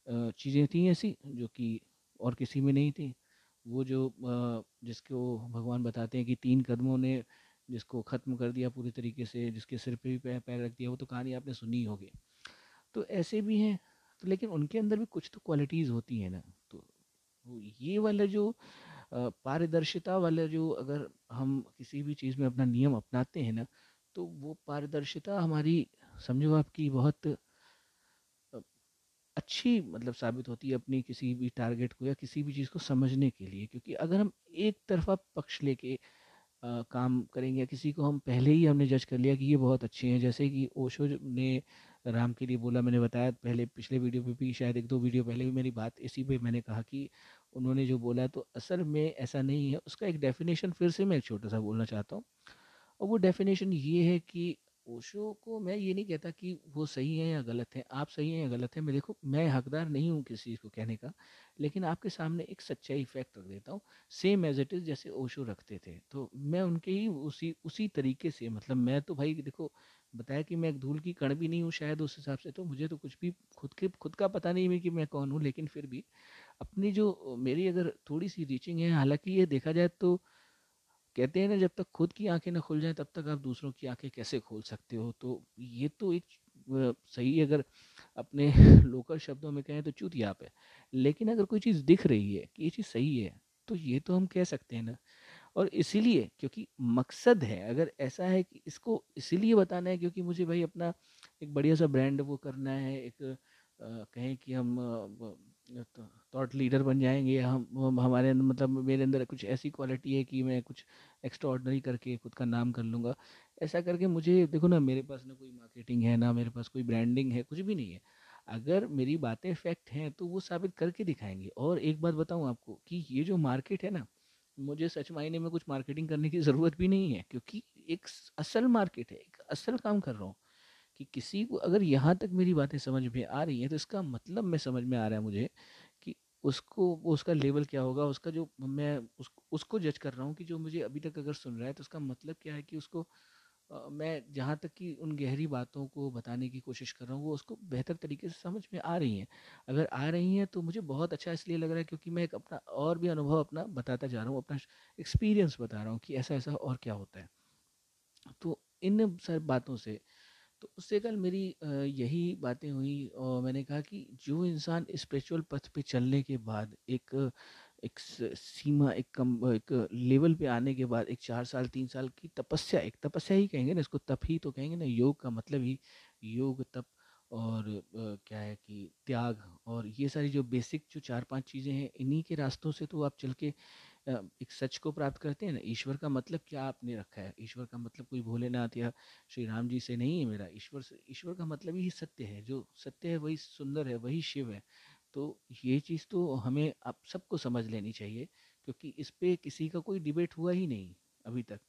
चीज़ें 0.08 0.66
थी 0.68 0.88
ऐसी 0.90 1.16
जो 1.26 1.48
कि 1.48 1.80
और 2.20 2.36
किसी 2.36 2.62
में 2.62 2.72
नहीं 2.74 2.92
थी। 2.92 3.14
वो 3.66 3.84
जो 3.84 4.14
जिसको 4.20 5.38
भगवान 5.50 5.84
बताते 5.84 6.18
हैं 6.18 6.28
कि 6.28 6.36
तीन 6.36 6.62
कदमों 6.64 6.98
ने 6.98 7.24
जिसको 7.70 8.02
ख़त्म 8.04 8.36
कर 8.36 8.52
दिया 8.52 8.70
पूरी 8.70 8.92
तरीके 8.92 9.26
से, 9.26 9.50
जिसके 9.52 9.78
सिर 9.78 9.96
पे 9.96 10.18
भी 10.18 10.40
पैर 10.40 10.64
रख 10.64 10.72
दिया, 10.72 10.90
वो 10.90 10.96
तो 10.96 11.06
कहानी 11.06 11.34
आपने 11.34 11.54
सुनी 11.54 11.84
होगी। 11.84 12.12
तो 12.96 13.06
ऐसे 13.06 13.42
भी 13.42 13.60
हैं 13.60 13.78
तो 14.24 14.28
लेकिन 14.28 14.50
उनके 14.50 14.80
अंदर 14.80 15.00
भी 15.00 15.06
कुछ 15.08 15.30
तो 15.34 15.40
क्वालिटीज़ 15.46 15.92
होती 15.92 16.20
हैं 16.20 16.30
ना। 16.30 16.42
तो 16.72 16.86
ये 17.82 17.98
वाला 18.00 18.26
जो 18.28 18.54
पारदर्शिता 19.14 20.18
वाला 20.18 20.46
जो 20.48 20.70
अगर 20.72 21.08
हम 21.32 21.60
किसी 21.78 22.02
भी 22.04 22.14
चीज़ 22.16 22.38
में 22.40 22.46
अपना 22.48 22.66
नियम 22.66 22.96
अपनाते 22.96 23.42
हैं 23.44 23.54
ना 23.54 23.66
तो 24.16 24.26
वो 24.26 24.58
पारदर्शिता 24.68 25.40
हमारी, 25.40 25.88
समझो 26.28 26.54
आपकी 26.56 26.90
बहुत 26.90 27.28
अच्छी 29.40 29.80
मतलब 29.84 30.14
साबित 30.16 30.50
होती 30.50 30.70
है 30.70 30.76
अपनी 30.76 31.02
किसी 31.04 31.34
भी 31.36 31.50
टारगेट 31.56 31.94
को 31.94 32.06
या 32.06 32.14
किसी 32.16 32.44
भी 32.44 32.54
चीज़ 32.54 32.70
को 32.70 32.80
समझने 32.82 33.30
के 33.32 33.46
लिए, 33.46 33.66
क्योंकि 33.68 33.94
अगर 33.96 34.18
हम 34.18 34.32
एक 34.60 34.80
तरफा 34.90 35.16
पक्ष 35.36 35.62
लेके 35.64 36.00
काम 36.64 37.22
करेंगे 37.34 37.60
या 37.60 37.66
किसी 37.68 37.92
को 37.94 38.04
हम 38.04 38.18
पहले 38.22 38.52
ही 38.52 38.66
हमने 38.66 38.88
जज 38.88 39.06
कर 39.06 39.18
लिया 39.18 39.36
कि 39.36 39.46
ये 39.46 39.58
बहुत 39.58 39.84
अच्छे 39.84 40.08
हैं, 40.08 40.20
जैसे 40.20 40.50
कि 40.50 40.68
ओशो 40.78 41.08
ने 41.08 41.62
राम 42.06 42.34
के 42.34 42.46
लिए 42.46 42.58
बोला, 42.60 42.82
मैंने 42.82 43.00
बताया 43.00 43.32
पहले 43.34 43.66
पिछले 43.68 44.00
वीडियो 44.00 44.24
पे 44.24 44.34
भी, 44.36 44.52
शायद 44.54 44.78
एक 44.78 44.88
दो 44.88 45.00
वीडियो 45.00 45.24
पहले 45.26 45.46
भी 45.46 45.52
मेरी 45.54 45.72
बात 45.74 46.00
इसी 46.02 46.24
पे 46.26 46.38
मैंने 46.40 46.62
कहा 46.64 46.82
कि 46.84 47.10
उन्होंने 47.54 47.86
जो 47.88 48.00
बोला 48.00 48.28
तो 48.30 48.48
असल 48.56 48.84
में 48.86 49.04
ऐसा 49.08 49.42
नहीं 49.44 49.72
है, 49.72 49.78
उसका 49.80 50.08
एक 50.08 50.20
डेफिनेशन 50.22 50.72
फिर 50.74 50.92
से 50.92 51.06
मैं 51.06 51.18
एक 51.18 51.24
छोटा 51.26 51.50
सा 51.50 51.60
बोलना 51.62 51.86
चाहता 51.86 52.16
हूँ। 52.16 52.24
और 53.02 53.08
वो 53.10 53.18
डेफिनेशन 53.20 53.74
ये 53.74 54.04
है 54.06 54.20
कि 54.22 54.56
ओशो 54.90 55.32
को 55.44 55.60
मैं 55.60 55.76
ये 55.76 55.94
नहीं 55.94 56.06
कहता 56.06 56.30
कि 56.32 56.54
वो 56.68 56.86
सही 56.88 57.18
है 57.18 57.28
या 57.28 57.42
गलत 57.44 57.76
है, 57.76 57.84
आप 57.92 58.08
सही 58.10 58.30
हैं 58.32 58.42
या 58.44 58.50
गलत 58.50 58.76
है, 58.76 58.82
मैं 58.82 58.94
देखो, 58.96 59.18
मैं 59.26 59.48
हकदार 59.48 59.90
नहीं 59.90 60.10
हूँ 60.12 60.22
किसी 60.24 60.44
चीज़ 60.44 60.60
को 60.60 60.70
कहने 60.70 60.96
का, 60.98 61.12
लेकिन 61.60 61.84
आपके 61.86 62.10
सामने 62.10 62.44
एक 62.46 62.62
सच्चाई 62.62 63.04
फैक्ट 63.06 63.38
रख 63.38 63.46
देता 63.46 63.72
हूँ 63.72 63.82
सेम 64.12 64.46
एज 64.46 64.60
इट 64.60 64.74
इज़ 64.74 64.84
जैसे 64.84 65.10
ओशो 65.12 65.44
रखते 65.44 65.80
थे। 65.88 65.98
तो 66.12 66.30
मैं 66.36 66.62
उनके 66.62 66.92
ही 66.92 67.08
उसी 67.10 67.54
उसी 67.64 67.88
तरीके 67.90 68.32
से 68.32 68.50
मतलब 68.50 68.78
मैं 68.80 69.02
तो 69.04 69.16
भाई 69.16 69.34
देखो, 69.36 69.72
बताया 70.14 70.42
कि 70.44 70.56
मैं 70.56 70.70
एक 70.70 70.78
धूल 70.80 71.00
की 71.00 71.14
कण 71.14 71.34
भी 71.36 71.48
नहीं 71.48 71.62
हूँ 71.64 71.72
शायद 71.74 72.02
उस 72.02 72.18
हिसाब 72.18 72.38
से 72.40 72.52
तो 72.52 72.64
मुझे 72.66 72.88
तो 72.88 72.98
कुछ 72.98 73.18
भी 73.22 73.32
खुद 73.58 73.74
के, 73.74 73.88
खुद 73.92 74.16
का 74.16 74.28
पता 74.30 74.52
नहीं 74.54 74.70
है 74.70 74.80
कि 74.80 74.90
मैं 74.92 75.08
कौन 75.08 75.32
हूँ, 75.32 75.42
लेकिन 75.42 75.68
फिर 75.68 75.86
भी 75.88 76.04
अपनी 76.62 76.92
जो 76.94 77.36
मेरी 77.40 77.68
अगर 77.68 77.94
थोड़ी 78.10 78.30
सी 78.30 78.44
रीचिंग 78.46 78.80
है, 78.80 78.92
हालाँकि 78.92 79.32
ये 79.34 79.46
देखा 79.48 79.72
जाए 79.74 79.88
तो 80.00 80.22
कहते 81.16 81.40
हैं 81.42 81.48
ना 81.50 81.58
जब 81.58 81.72
तक 81.78 81.86
खुद 81.96 82.14
की 82.14 82.28
आँखें 82.28 82.52
ना 82.52 82.60
खुल 82.62 82.82
जाएँ 82.82 82.94
तब 82.94 83.08
तक 83.16 83.28
आप 83.28 83.40
दूसरों 83.40 83.72
की 83.74 83.88
आँखें 83.88 84.10
कैसे 84.12 84.40
खोल 84.42 84.62
सकते 84.64 84.96
हो? 84.96 85.12
तो 85.14 85.44
ये 85.60 85.90
तो 85.92 86.14
एक 86.14 86.26
सही 87.08 87.40
अगर 87.42 87.64
अपने 88.18 88.52
लोकल 88.86 89.18
शब्दों 89.20 89.52
में 89.52 89.64
कहें 89.64 89.82
तो 89.84 89.92
चूतियाप 89.92 90.44
है। 90.44 90.52
लेकिन 90.94 91.32
अगर 91.32 91.46
कोई 91.46 91.60
चीज़ 91.60 91.84
दिख 91.86 92.06
रही 92.08 92.36
है 92.36 92.46
कि 92.56 92.64
ये 92.64 92.70
चीज़ 92.70 92.86
सही 92.88 93.18
है 93.18 93.34
तो 93.68 93.76
ये 93.76 94.00
तो 94.00 94.16
हम 94.16 94.26
कह 94.28 94.44
सकते 94.46 94.76
हैं 94.76 94.84
ना। 94.84 94.96
और 95.56 95.68
इसीलिए 95.76 96.30
क्योंकि 96.40 96.68
मकसद 96.82 97.44
है 97.44 97.60
अगर 97.70 97.92
ऐसा 98.02 98.26
है 98.26 98.44
कि 98.44 98.62
इसको 98.68 99.04
इसीलिए 99.18 99.56
बताना 99.56 99.90
है 99.90 99.98
क्योंकि 99.98 100.22
मुझे 100.24 100.46
भाई 100.46 100.62
अपना 100.64 100.94
एक 101.42 101.54
बढ़िया 101.54 101.76
सा 101.76 101.88
ब्रांड 101.88 102.22
वो 102.24 102.38
करना 102.40 102.72
है 102.74 102.98
एक 103.02 103.24
आ, 103.24 104.04
कहें 104.06 104.36
कि 104.38 104.54
हम 104.54 104.78
थॉट 106.34 106.54
लीडर 106.56 106.84
बन 106.84 107.00
जाएँगे 107.00 107.40
हम, 107.40 107.68
हम 107.78 108.00
हमारे 108.00 108.30
अंदर 108.30 108.44
मतलब 108.44 108.70
मेरे 108.84 109.04
अंदर 109.04 109.26
कुछ 109.26 109.46
ऐसी 109.46 109.70
क्वालिटी 109.70 110.16
है 110.16 110.24
कि 110.24 110.42
मैं 110.44 110.62
कुछ 110.64 110.86
एक्स्ट्रा 111.24 111.80
करके 111.82 112.16
खुद 112.18 112.34
का 112.36 112.46
नाम 112.46 112.72
कर 112.72 112.84
लूँगा। 112.84 113.16
ऐसा 113.62 113.82
करके 113.82 114.08
मुझे 114.08 114.46
देखो 114.48 114.68
ना 114.68 114.80
मेरे 114.80 115.02
पास 115.04 115.24
ना 115.26 115.34
कोई 115.34 115.52
मार्केटिंग 115.52 116.04
है 116.04 116.16
ना 116.18 116.32
मेरे 116.34 116.50
पास 116.50 116.68
कोई 116.68 116.84
ब्रांडिंग 116.84 117.32
है 117.34 117.44
कुछ 117.44 117.60
भी 117.60 117.76
नहीं 117.76 117.92
है। 117.92 118.00
अगर 118.48 118.88
मेरी 118.88 119.18
बातें 119.18 119.54
फैक्ट 119.54 119.90
हैं 119.92 120.12
तो 120.12 120.28
वो 120.28 120.40
साबित 120.40 120.76
करके 120.76 121.04
दिखाएँगे। 121.04 121.48
और 121.58 121.80
एक 121.80 122.02
बात 122.02 122.14
बताऊँ 122.14 122.48
आपको 122.50 122.82
कि 122.88 123.06
ये 123.12 123.24
जो 123.24 123.38
मार्केट 123.38 123.84
है 123.84 123.90
ना 123.90 124.06
मुझे 124.58 124.90
सच 124.90 125.12
मायने 125.12 125.40
में 125.40 125.50
कुछ 125.52 125.64
मार्केटिंग 125.70 126.10
करने 126.10 126.30
की 126.30 126.40
ज़रूरत 126.40 126.76
भी 126.78 126.88
नहीं 126.88 127.14
है 127.14 127.24
क्योंकि 127.30 127.64
एक 127.90 128.08
असल 128.38 128.68
मार्केट 128.68 129.12
है 129.12 129.18
एक 129.18 129.38
असल 129.52 129.78
काम 129.78 130.00
कर 130.00 130.16
रहा 130.16 130.24
हूँ। 130.26 130.36
कि 131.00 131.06
किसी 131.08 131.44
को 131.46 131.56
अगर 131.60 131.84
यहाँ 131.84 132.16
तक 132.18 132.30
मेरी 132.34 132.54
बातें 132.54 132.78
समझ 132.78 133.04
में 133.08 133.26
आ 133.26 133.44
रही 133.44 133.60
हैं 133.62 133.70
तो 133.70 133.76
इसका 133.76 134.02
मतलब 134.04 134.44
मैं 134.46 134.58
समझ 134.60 134.84
में 134.86 134.98
आ 134.98 135.08
रहा 135.08 135.20
है 135.20 135.24
मुझे 135.24 135.50
कि 136.04 136.16
उसको 136.44 136.94
उसका 137.08 137.34
लेवल 137.34 137.66
क्या 137.66 137.82
होगा 137.82 138.04
उसका 138.06 138.32
जो 138.32 138.50
मैं 138.62 138.98
उस, 139.20 139.30
उसको 139.52 139.80
जज 139.80 139.98
कर 139.98 140.14
रहा 140.14 140.26
हूँ 140.26 140.36
कि 140.36 140.44
जो 140.46 140.60
मुझे 140.60 140.82
अभी 140.82 141.00
तक 141.00 141.18
अगर 141.20 141.34
सुन 141.36 141.58
रहा 141.58 141.68
है 141.68 141.74
तो 141.74 141.82
उसका 141.82 142.00
मतलब 142.02 142.36
क्या 142.42 142.54
है 142.56 142.64
कि 142.64 142.78
उसको 142.78 143.08
आ, 143.70 143.90
मैं 143.90 144.24
जहाँ 144.34 144.56
तक 144.58 144.72
कि 144.74 144.94
उन 144.98 145.12
गहरी 145.16 145.48
बातों 145.48 145.88
को 145.88 146.10
बताने 146.12 146.50
की 146.50 146.60
कोशिश 146.62 146.92
कर 146.92 147.06
रहा 147.06 147.16
हूँ 147.16 147.24
वो 147.26 147.34
उसको 147.34 147.56
बेहतर 147.66 147.96
तरीके 147.98 148.30
से 148.30 148.40
समझ 148.40 148.62
में 148.74 148.80
आ 148.82 148.96
रही 148.98 149.18
हैं। 149.18 149.28
अगर 149.68 149.86
आ 149.94 150.10
रही 150.10 150.36
हैं 150.36 150.48
तो 150.48 150.62
मुझे 150.62 150.82
बहुत 150.86 151.14
अच्छा 151.14 151.32
इसलिए 151.32 151.58
लग 151.58 151.70
रहा 151.70 151.78
है 151.78 151.84
क्योंकि 151.84 152.10
मैं 152.12 152.24
एक 152.24 152.36
अपना 152.36 152.58
और 152.80 152.98
भी 152.98 153.08
अनुभव 153.08 153.40
अपना 153.40 153.64
बताता 153.74 154.08
जा 154.08 154.22
रहा 154.22 154.30
हूँ 154.30 154.38
अपना 154.38 154.58
एक्सपीरियंस 155.00 155.58
बता 155.62 155.82
रहा 155.84 155.92
हूँ 155.92 156.00
कि 156.00 156.16
ऐसा 156.16 156.36
ऐसा 156.36 156.54
और 156.54 156.78
क्या 156.78 156.94
होता 156.94 157.20
है। 157.20 157.30
तो 158.42 158.60
इन 158.82 159.18
सब 159.18 159.46
बातों 159.46 159.76
से 159.76 160.00
तो 160.62 160.70
उससे 160.78 161.00
कल 161.00 161.18
मेरी 161.18 161.44
यही 161.64 162.36
बातें 162.40 162.70
हुई 162.72 163.08
और 163.18 163.42
मैंने 163.44 163.64
कहा 163.64 163.82
कि 163.82 164.06
जो 164.26 164.44
इंसान 164.46 164.86
स्पिरिचुअल 164.96 165.42
पथ 165.52 165.68
पे 165.76 165.82
चलने 165.84 166.22
के 166.24 166.38
बाद 166.40 166.76
एक 166.90 167.32
एक 167.86 168.00
सीमा, 168.00 168.92
एक 168.92 169.08
कम, 169.16 169.54
एक 169.54 169.88
लेवल 169.94 170.36
पे 170.36 170.46
आने 170.48 170.74
के 170.76 170.86
बाद, 170.86 171.08
एक 171.10 171.20
चार 171.22 171.46
साल, 171.46 171.68
तीन 171.70 171.88
साल 171.88 172.10
की 172.18 172.28
तपस्या, 172.38 172.82
एक 172.82 172.96
तपस्या 173.04 173.38
ही 173.38 173.48
कहेंगे 173.48 173.74
ना, 173.74 173.80
इसको 173.82 173.98
तप 174.08 174.26
ही 174.26 174.38
तो 174.40 174.52
कहेंगे 174.52 174.76
ना, 174.76 174.86
योग 174.86 175.20
का 175.22 175.30
मतलब 175.30 175.62
ही 175.62 175.80
योग, 176.24 176.64
तप 176.74 176.86
और 177.32 177.66
क्या 178.28 178.40
है 178.40 178.56
कि 178.58 178.90
त्याग 179.06 179.42
और 179.68 179.88
ये 179.90 180.08
सारी 180.10 180.30
जो 180.30 180.44
बेसिक 180.46 180.84
जो 180.92 181.00
चार 181.00 181.24
पाँच 181.30 181.44
चीज़ें 181.52 181.72
हैं, 181.74 181.90
इन्हीं 182.00 182.22
के 182.24 182.36
रास्तों 182.36 182.72
से 182.72 182.86
तो 182.86 183.02
आप 183.04 183.16
चल 183.20 183.34
के 183.34 183.54
एक 184.42 184.52
सच 184.52 184.78
को 184.78 184.92
प्राप्त 184.92 185.18
करते 185.18 185.46
हैं 185.46 185.54
ना, 185.54 185.60
ईश्वर 185.64 185.98
का 185.98 186.10
मतलब 186.10 186.40
क्या 186.48 186.64
आपने 186.64 186.96
रखा 186.96 187.22
है? 187.22 187.34
ईश्वर 187.40 187.66
का 187.66 187.78
मतलब 187.78 188.06
कोई 188.08 188.22
भोलेनाथ 188.22 188.78
या 188.78 188.92
श्री 189.30 189.46
राम 189.46 189.68
जी 189.68 189.80
से 189.80 189.96
नहीं 189.96 190.20
है 190.20 190.26
मेरा 190.26 190.48
ईश्वर 190.54 190.82
से, 190.82 191.00
ईश्वर 191.10 191.36
का 191.36 191.46
मतलब 191.46 191.76
ही 191.76 191.90
सत्य 191.92 192.24
है, 192.26 192.42
जो 192.42 192.66
सत्य 192.76 193.10
है 193.10 193.18
वही 193.18 193.38
सुंदर 193.38 193.88
है, 193.88 193.96
वही 193.98 194.22
शिव 194.22 194.52
है। 194.52 194.62
तो 195.14 195.40
ये 195.66 195.80
चीज़ 195.80 196.06
तो 196.12 196.34
हमें 196.36 196.74
आप 196.86 197.00
सबको 197.06 197.38
समझ 197.38 197.66
लेनी 197.68 197.92
चाहिए, 197.92 198.26
क्योंकि 198.66 198.90
इस 198.98 199.10
पर 199.12 199.36
किसी 199.36 199.70
का 199.70 199.80
कोई 199.82 200.00
डिबेट 200.00 200.38
हुआ 200.38 200.52
ही 200.52 200.68
नहीं 200.68 200.96
अभी 201.26 201.44
तक। 201.44 201.62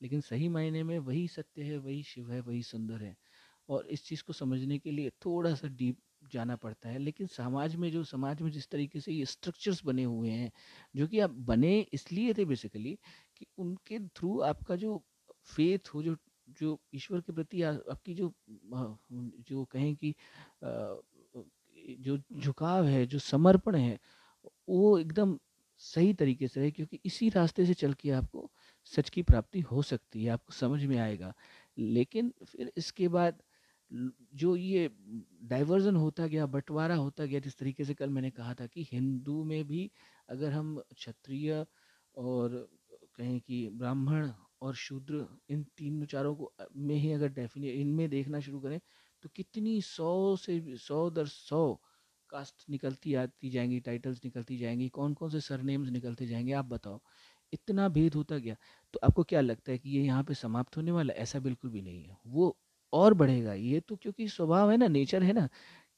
लेकिन 0.00 0.20
सही 0.20 0.48
मायने 0.48 0.82
में 0.84 0.98
वही 0.98 1.26
सत्य 1.28 1.62
है, 1.62 1.76
वही 1.78 2.02
शिव 2.02 2.30
है, 2.32 2.40
वही 2.40 2.62
सुंदर 2.62 3.02
है। 3.02 3.16
और 3.68 3.86
इस 3.86 4.04
चीज़ 4.04 4.22
को 4.24 4.32
समझने 4.32 4.78
के 4.78 4.90
लिए 4.90 5.10
थोड़ा 5.24 5.54
सा 5.54 5.68
डीप 5.68 5.98
जाना 6.32 6.56
पड़ता 6.56 6.88
है। 6.88 6.98
लेकिन 6.98 7.26
समाज 7.28 7.76
में 7.76 7.90
जो, 7.92 8.04
समाज 8.04 8.42
में 8.42 8.50
जिस 8.50 8.68
तरीके 8.70 9.00
से 9.00 9.12
ये 9.12 9.24
स्ट्रक्चर्स 9.26 9.84
बने 9.84 10.04
हुए 10.04 10.30
हैं, 10.30 10.50
जो 10.94 11.06
कि 11.08 11.20
आप 11.20 11.30
बने 11.46 11.78
इसलिए 11.92 12.34
थे 12.34 12.44
बेसिकली 12.44 12.98
कि 13.36 13.46
उनके 13.58 13.98
थ्रू 14.08 14.38
आपका 14.42 14.76
जो 14.76 15.02
फेथ 15.48 15.94
हो, 15.94 16.02
जो 16.02 16.16
जो 16.50 16.78
ईश्वर 16.94 17.20
के 17.20 17.32
प्रति 17.32 17.62
आपकी 17.62 18.14
जो 18.14 18.32
जो 19.42 19.64
कहें 19.64 19.94
कि 19.96 20.14
जो 22.00 22.18
झुकाव 22.34 22.86
है, 22.86 23.04
जो 23.06 23.18
समर्पण 23.18 23.76
है, 23.76 23.98
वो 24.68 24.98
एकदम 24.98 25.38
सही 25.80 26.12
तरीके 26.14 26.48
से 26.48 26.60
है 26.60 26.70
क्योंकि 26.70 27.00
इसी 27.04 27.28
रास्ते 27.30 27.66
से 27.66 27.74
चल 27.74 27.92
के 27.94 28.10
आपको 28.12 28.50
सच 28.92 29.10
की 29.10 29.22
प्राप्ति 29.22 29.60
हो 29.62 29.82
सकती 29.82 30.24
है, 30.24 30.30
आपको 30.30 30.52
समझ 30.52 30.84
में 30.84 30.96
आएगा। 30.98 31.32
लेकिन 31.78 32.32
फिर 32.46 32.72
इसके 32.76 33.08
बाद 33.08 33.42
जो 33.90 34.54
ये 34.56 34.88
डाइवर्जन 35.44 35.96
होता 35.96 36.26
गया, 36.26 36.46
बंटवारा 36.46 36.94
होता 36.96 37.24
गया, 37.26 37.40
जिस 37.40 37.56
तरीके 37.58 37.84
से 37.84 37.94
कल 37.94 38.10
मैंने 38.10 38.30
कहा 38.30 38.54
था 38.54 38.66
कि 38.68 38.86
हिंदू 38.92 39.42
में 39.44 39.64
भी 39.66 39.90
अगर 40.28 40.52
हम 40.52 40.76
क्षत्रिय 40.94 41.64
और 42.14 42.68
कहें 43.16 43.40
कि 43.40 43.68
ब्राह्मण 43.70 44.30
और 44.62 44.74
शूद्र 44.76 45.26
इन 45.48 45.62
तीन 45.76 46.04
चारों 46.06 46.34
को 46.36 46.52
में 46.78 46.94
ही 46.96 47.12
अगर 47.12 47.28
डेफिनेट 47.30 47.74
इनमें 47.76 48.08
देखना 48.10 48.40
शुरू 48.40 48.60
करें 48.60 48.80
तो 49.22 49.28
कितनी 49.30 49.80
सौ 49.82 50.36
से 50.38 50.60
सौ 50.78 51.08
दर 51.10 51.26
सौ 51.26 51.62
कास्ट 52.30 52.64
निकलती 52.70 53.14
आती 53.14 53.50
जाएँगी, 53.50 53.78
टाइटल्स 53.80 54.20
निकलती 54.24 54.56
जाएँगी 54.58 54.88
कौन 54.90 55.14
कौन 55.14 55.30
से 55.30 55.40
सरनेम्स 55.40 55.88
निकलते 55.90 56.26
जाएँगे, 56.26 56.52
आप 56.52 56.64
बताओ। 56.66 57.00
इतना 57.52 57.88
भेद 57.88 58.14
होता 58.14 58.38
गया। 58.38 58.56
तो 58.94 59.00
आपको 59.04 59.22
क्या 59.24 59.40
लगता 59.40 59.72
है 59.72 59.78
कि 59.78 59.90
ये 59.90 60.02
यहाँ 60.04 60.24
पे 60.24 60.34
समाप्त 60.34 60.76
होने 60.76 60.92
वाला 60.92 61.14
ऐसा 61.16 61.38
बिल्कुल 61.40 61.70
भी 61.70 61.82
नहीं 61.82 62.04
है। 62.04 62.18
वो 62.26 62.56
और 62.92 63.14
बढ़ेगा। 63.14 63.54
ये 63.54 63.80
तो 63.80 63.96
क्योंकि 63.96 64.28
स्वभाव 64.28 64.70
है 64.70 64.76
ना, 64.76 64.88
नेचर 64.88 65.22
है 65.22 65.32
ना, 65.32 65.48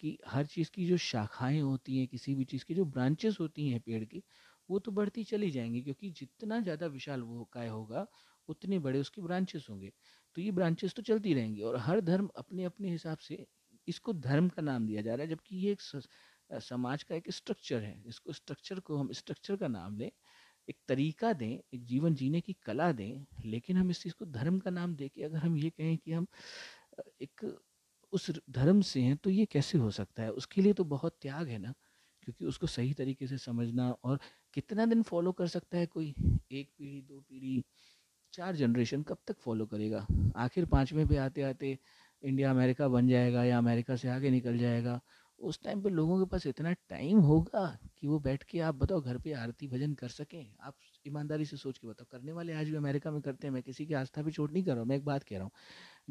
कि 0.01 0.19
हर 0.29 0.47
चीज़ 0.47 0.71
की 0.71 0.87
जो 0.87 0.97
शाखाएँ 0.99 1.61
होती 1.61 1.99
हैं, 1.99 2.07
किसी 2.09 2.35
भी 2.35 2.45
चीज़ 2.47 2.65
की, 2.65 2.75
जो 2.75 2.85
ब्रांचेस 2.87 3.37
होती 3.41 3.69
हैं 3.69 3.81
पेड़ 3.81 4.05
की, 4.05 4.23
वो 4.69 4.79
तो 4.79 4.93
बढ़ती 4.93 5.25
चली 5.25 5.51
जाएँगी, 5.51 5.81
क्योंकि 5.83 6.11
जितना 6.13 6.61
ज़्यादा 6.61 6.87
विशाल 6.89 7.23
वो 7.23 7.45
काय 7.53 7.69
होगा, 7.69 8.07
उतने 8.49 8.79
बड़े 8.81 9.01
उसके 9.01 9.23
ब्रांचेस 9.23 9.67
होंगे। 9.71 9.93
तो 10.37 10.41
ये 10.41 10.51
ब्रांचेस 10.53 10.95
तो 10.95 11.03
चलती 11.03 11.35
रहेंगी 11.35 11.61
और 11.63 11.77
हर 11.79 12.01
धर्म 12.03 12.29
अपने 12.37 12.65
अपने 12.65 12.91
हिसाब 12.91 13.19
से 13.21 13.45
इसको 13.89 14.13
धर्म 14.15 14.49
का 14.49 14.63
नाम 14.63 14.87
दिया 14.87 15.03
जा 15.03 15.15
रहा 15.15 15.23
है, 15.25 15.29
जबकि 15.31 15.57
ये 15.59 15.73
एक 15.73 15.81
समाज 16.61 17.03
का 17.03 17.15
एक 17.15 17.31
स्ट्रक्चर 17.31 17.83
है। 17.83 18.03
इसको 18.07 18.33
स्ट्रक्चर 18.33 18.81
को 18.81 18.97
हम 18.97 19.13
स्ट्रक्चर 19.13 19.57
का 19.57 19.69
नाम 19.69 19.97
दें, 19.97 20.11
एक 20.69 20.77
तरीका 20.89 21.33
दें, 21.35 21.51
एक 21.75 21.85
जीवन 21.87 22.15
जीने 22.15 22.41
की 22.41 22.55
कला 22.65 22.91
दें, 22.93 23.27
लेकिन 23.45 23.77
हम 23.77 23.91
इस 23.91 24.03
चीज़ 24.03 24.15
को 24.15 24.27
धर्म 24.29 24.59
का 24.61 24.71
नाम 24.71 24.95
दे 24.97 25.09
के 25.09 25.23
अगर 25.23 25.39
हम 25.39 25.57
ये 25.57 25.71
कहें 25.71 25.97
कि 25.99 26.13
हम 26.13 26.27
एक 27.23 27.47
उस 28.13 28.31
धर्म 28.51 28.81
से 28.81 29.01
हैं 29.01 29.17
तो 29.17 29.31
ये 29.31 29.45
कैसे 29.47 29.79
हो 29.79 29.91
सकता 29.91 30.23
है? 30.23 30.31
उसके 30.33 30.63
लिए 30.63 30.73
तो 30.73 30.85
बहुत 30.85 31.17
त्याग 31.23 31.49
है 31.49 31.59
ना, 31.59 31.73
क्योंकि 32.23 32.45
उसको 32.45 32.67
सही 32.67 32.93
तरीके 32.95 33.27
से 33.27 33.39
समझना 33.39 33.91
और 34.05 34.19
कितना 34.55 34.87
दिन 34.87 35.03
फॉलो 35.03 35.33
कर 35.33 35.47
सकता 35.49 35.79
है 35.79 35.87
कोई? 35.87 36.15
एक 36.53 36.69
पीढ़ी, 36.79 37.01
दो 37.03 37.21
पीढ़ी, 37.21 37.63
चार 38.33 38.57
जनरेशन 38.57 39.03
कब 39.03 39.19
तक 39.27 39.39
फॉलो 39.41 39.67
करेगा? 39.67 40.07
आखिर 40.37 40.67
पाँचवें 40.67 41.07
पे 41.09 41.17
आते 41.17 41.43
आते 41.43 41.79
इंडिया 42.23 42.51
अमेरिका 42.51 42.89
बन 42.89 43.09
जाएगा 43.09 43.45
या 43.45 43.59
अमेरिका 43.59 43.97
से 43.97 44.09
आगे 44.09 44.31
निकल 44.31 44.59
जाएगा? 44.59 45.01
उस 45.39 45.59
टाइम 45.65 45.83
पे 45.83 45.91
लोगों 45.91 46.19
के 46.19 46.29
पास 46.31 46.47
इतना 46.47 46.73
टाइम 46.89 47.19
होगा 47.21 47.67
कि 47.99 48.07
वो 48.07 48.19
बैठ 48.19 48.43
के 48.43 48.61
आप 48.61 48.75
बताओ, 48.75 49.01
घर 49.01 49.19
पे 49.19 49.33
आरती 49.33 49.69
भजन 49.69 49.95
कर 49.95 50.09
सकें? 50.09 50.47
आप 50.63 50.75
ईमानदारी 51.07 51.45
से 51.45 51.57
सोच 51.57 51.79
के 51.79 51.89
बताओ, 51.89 52.07
करने 52.13 52.33
वाले 52.33 52.53
आज 52.55 52.69
भी 52.71 52.77
अमेरिका 52.77 53.11
में 53.11 53.21
करते 53.23 53.47
हैं? 53.47 53.55
मैं 53.55 53.63
किसी 53.63 53.87
की 53.87 53.95
आस्था 53.95 54.23
पे 54.23 54.31
चोट 54.31 54.53
नहीं 54.53 54.65
कर 54.65 54.73
रहा 54.73 54.81
हूँ, 54.81 54.89
मैं 54.89 54.97
एक 54.97 55.05
बात 55.05 55.23
कह 55.23 55.37
रहा 55.37 55.45
हूँ। 55.45 55.53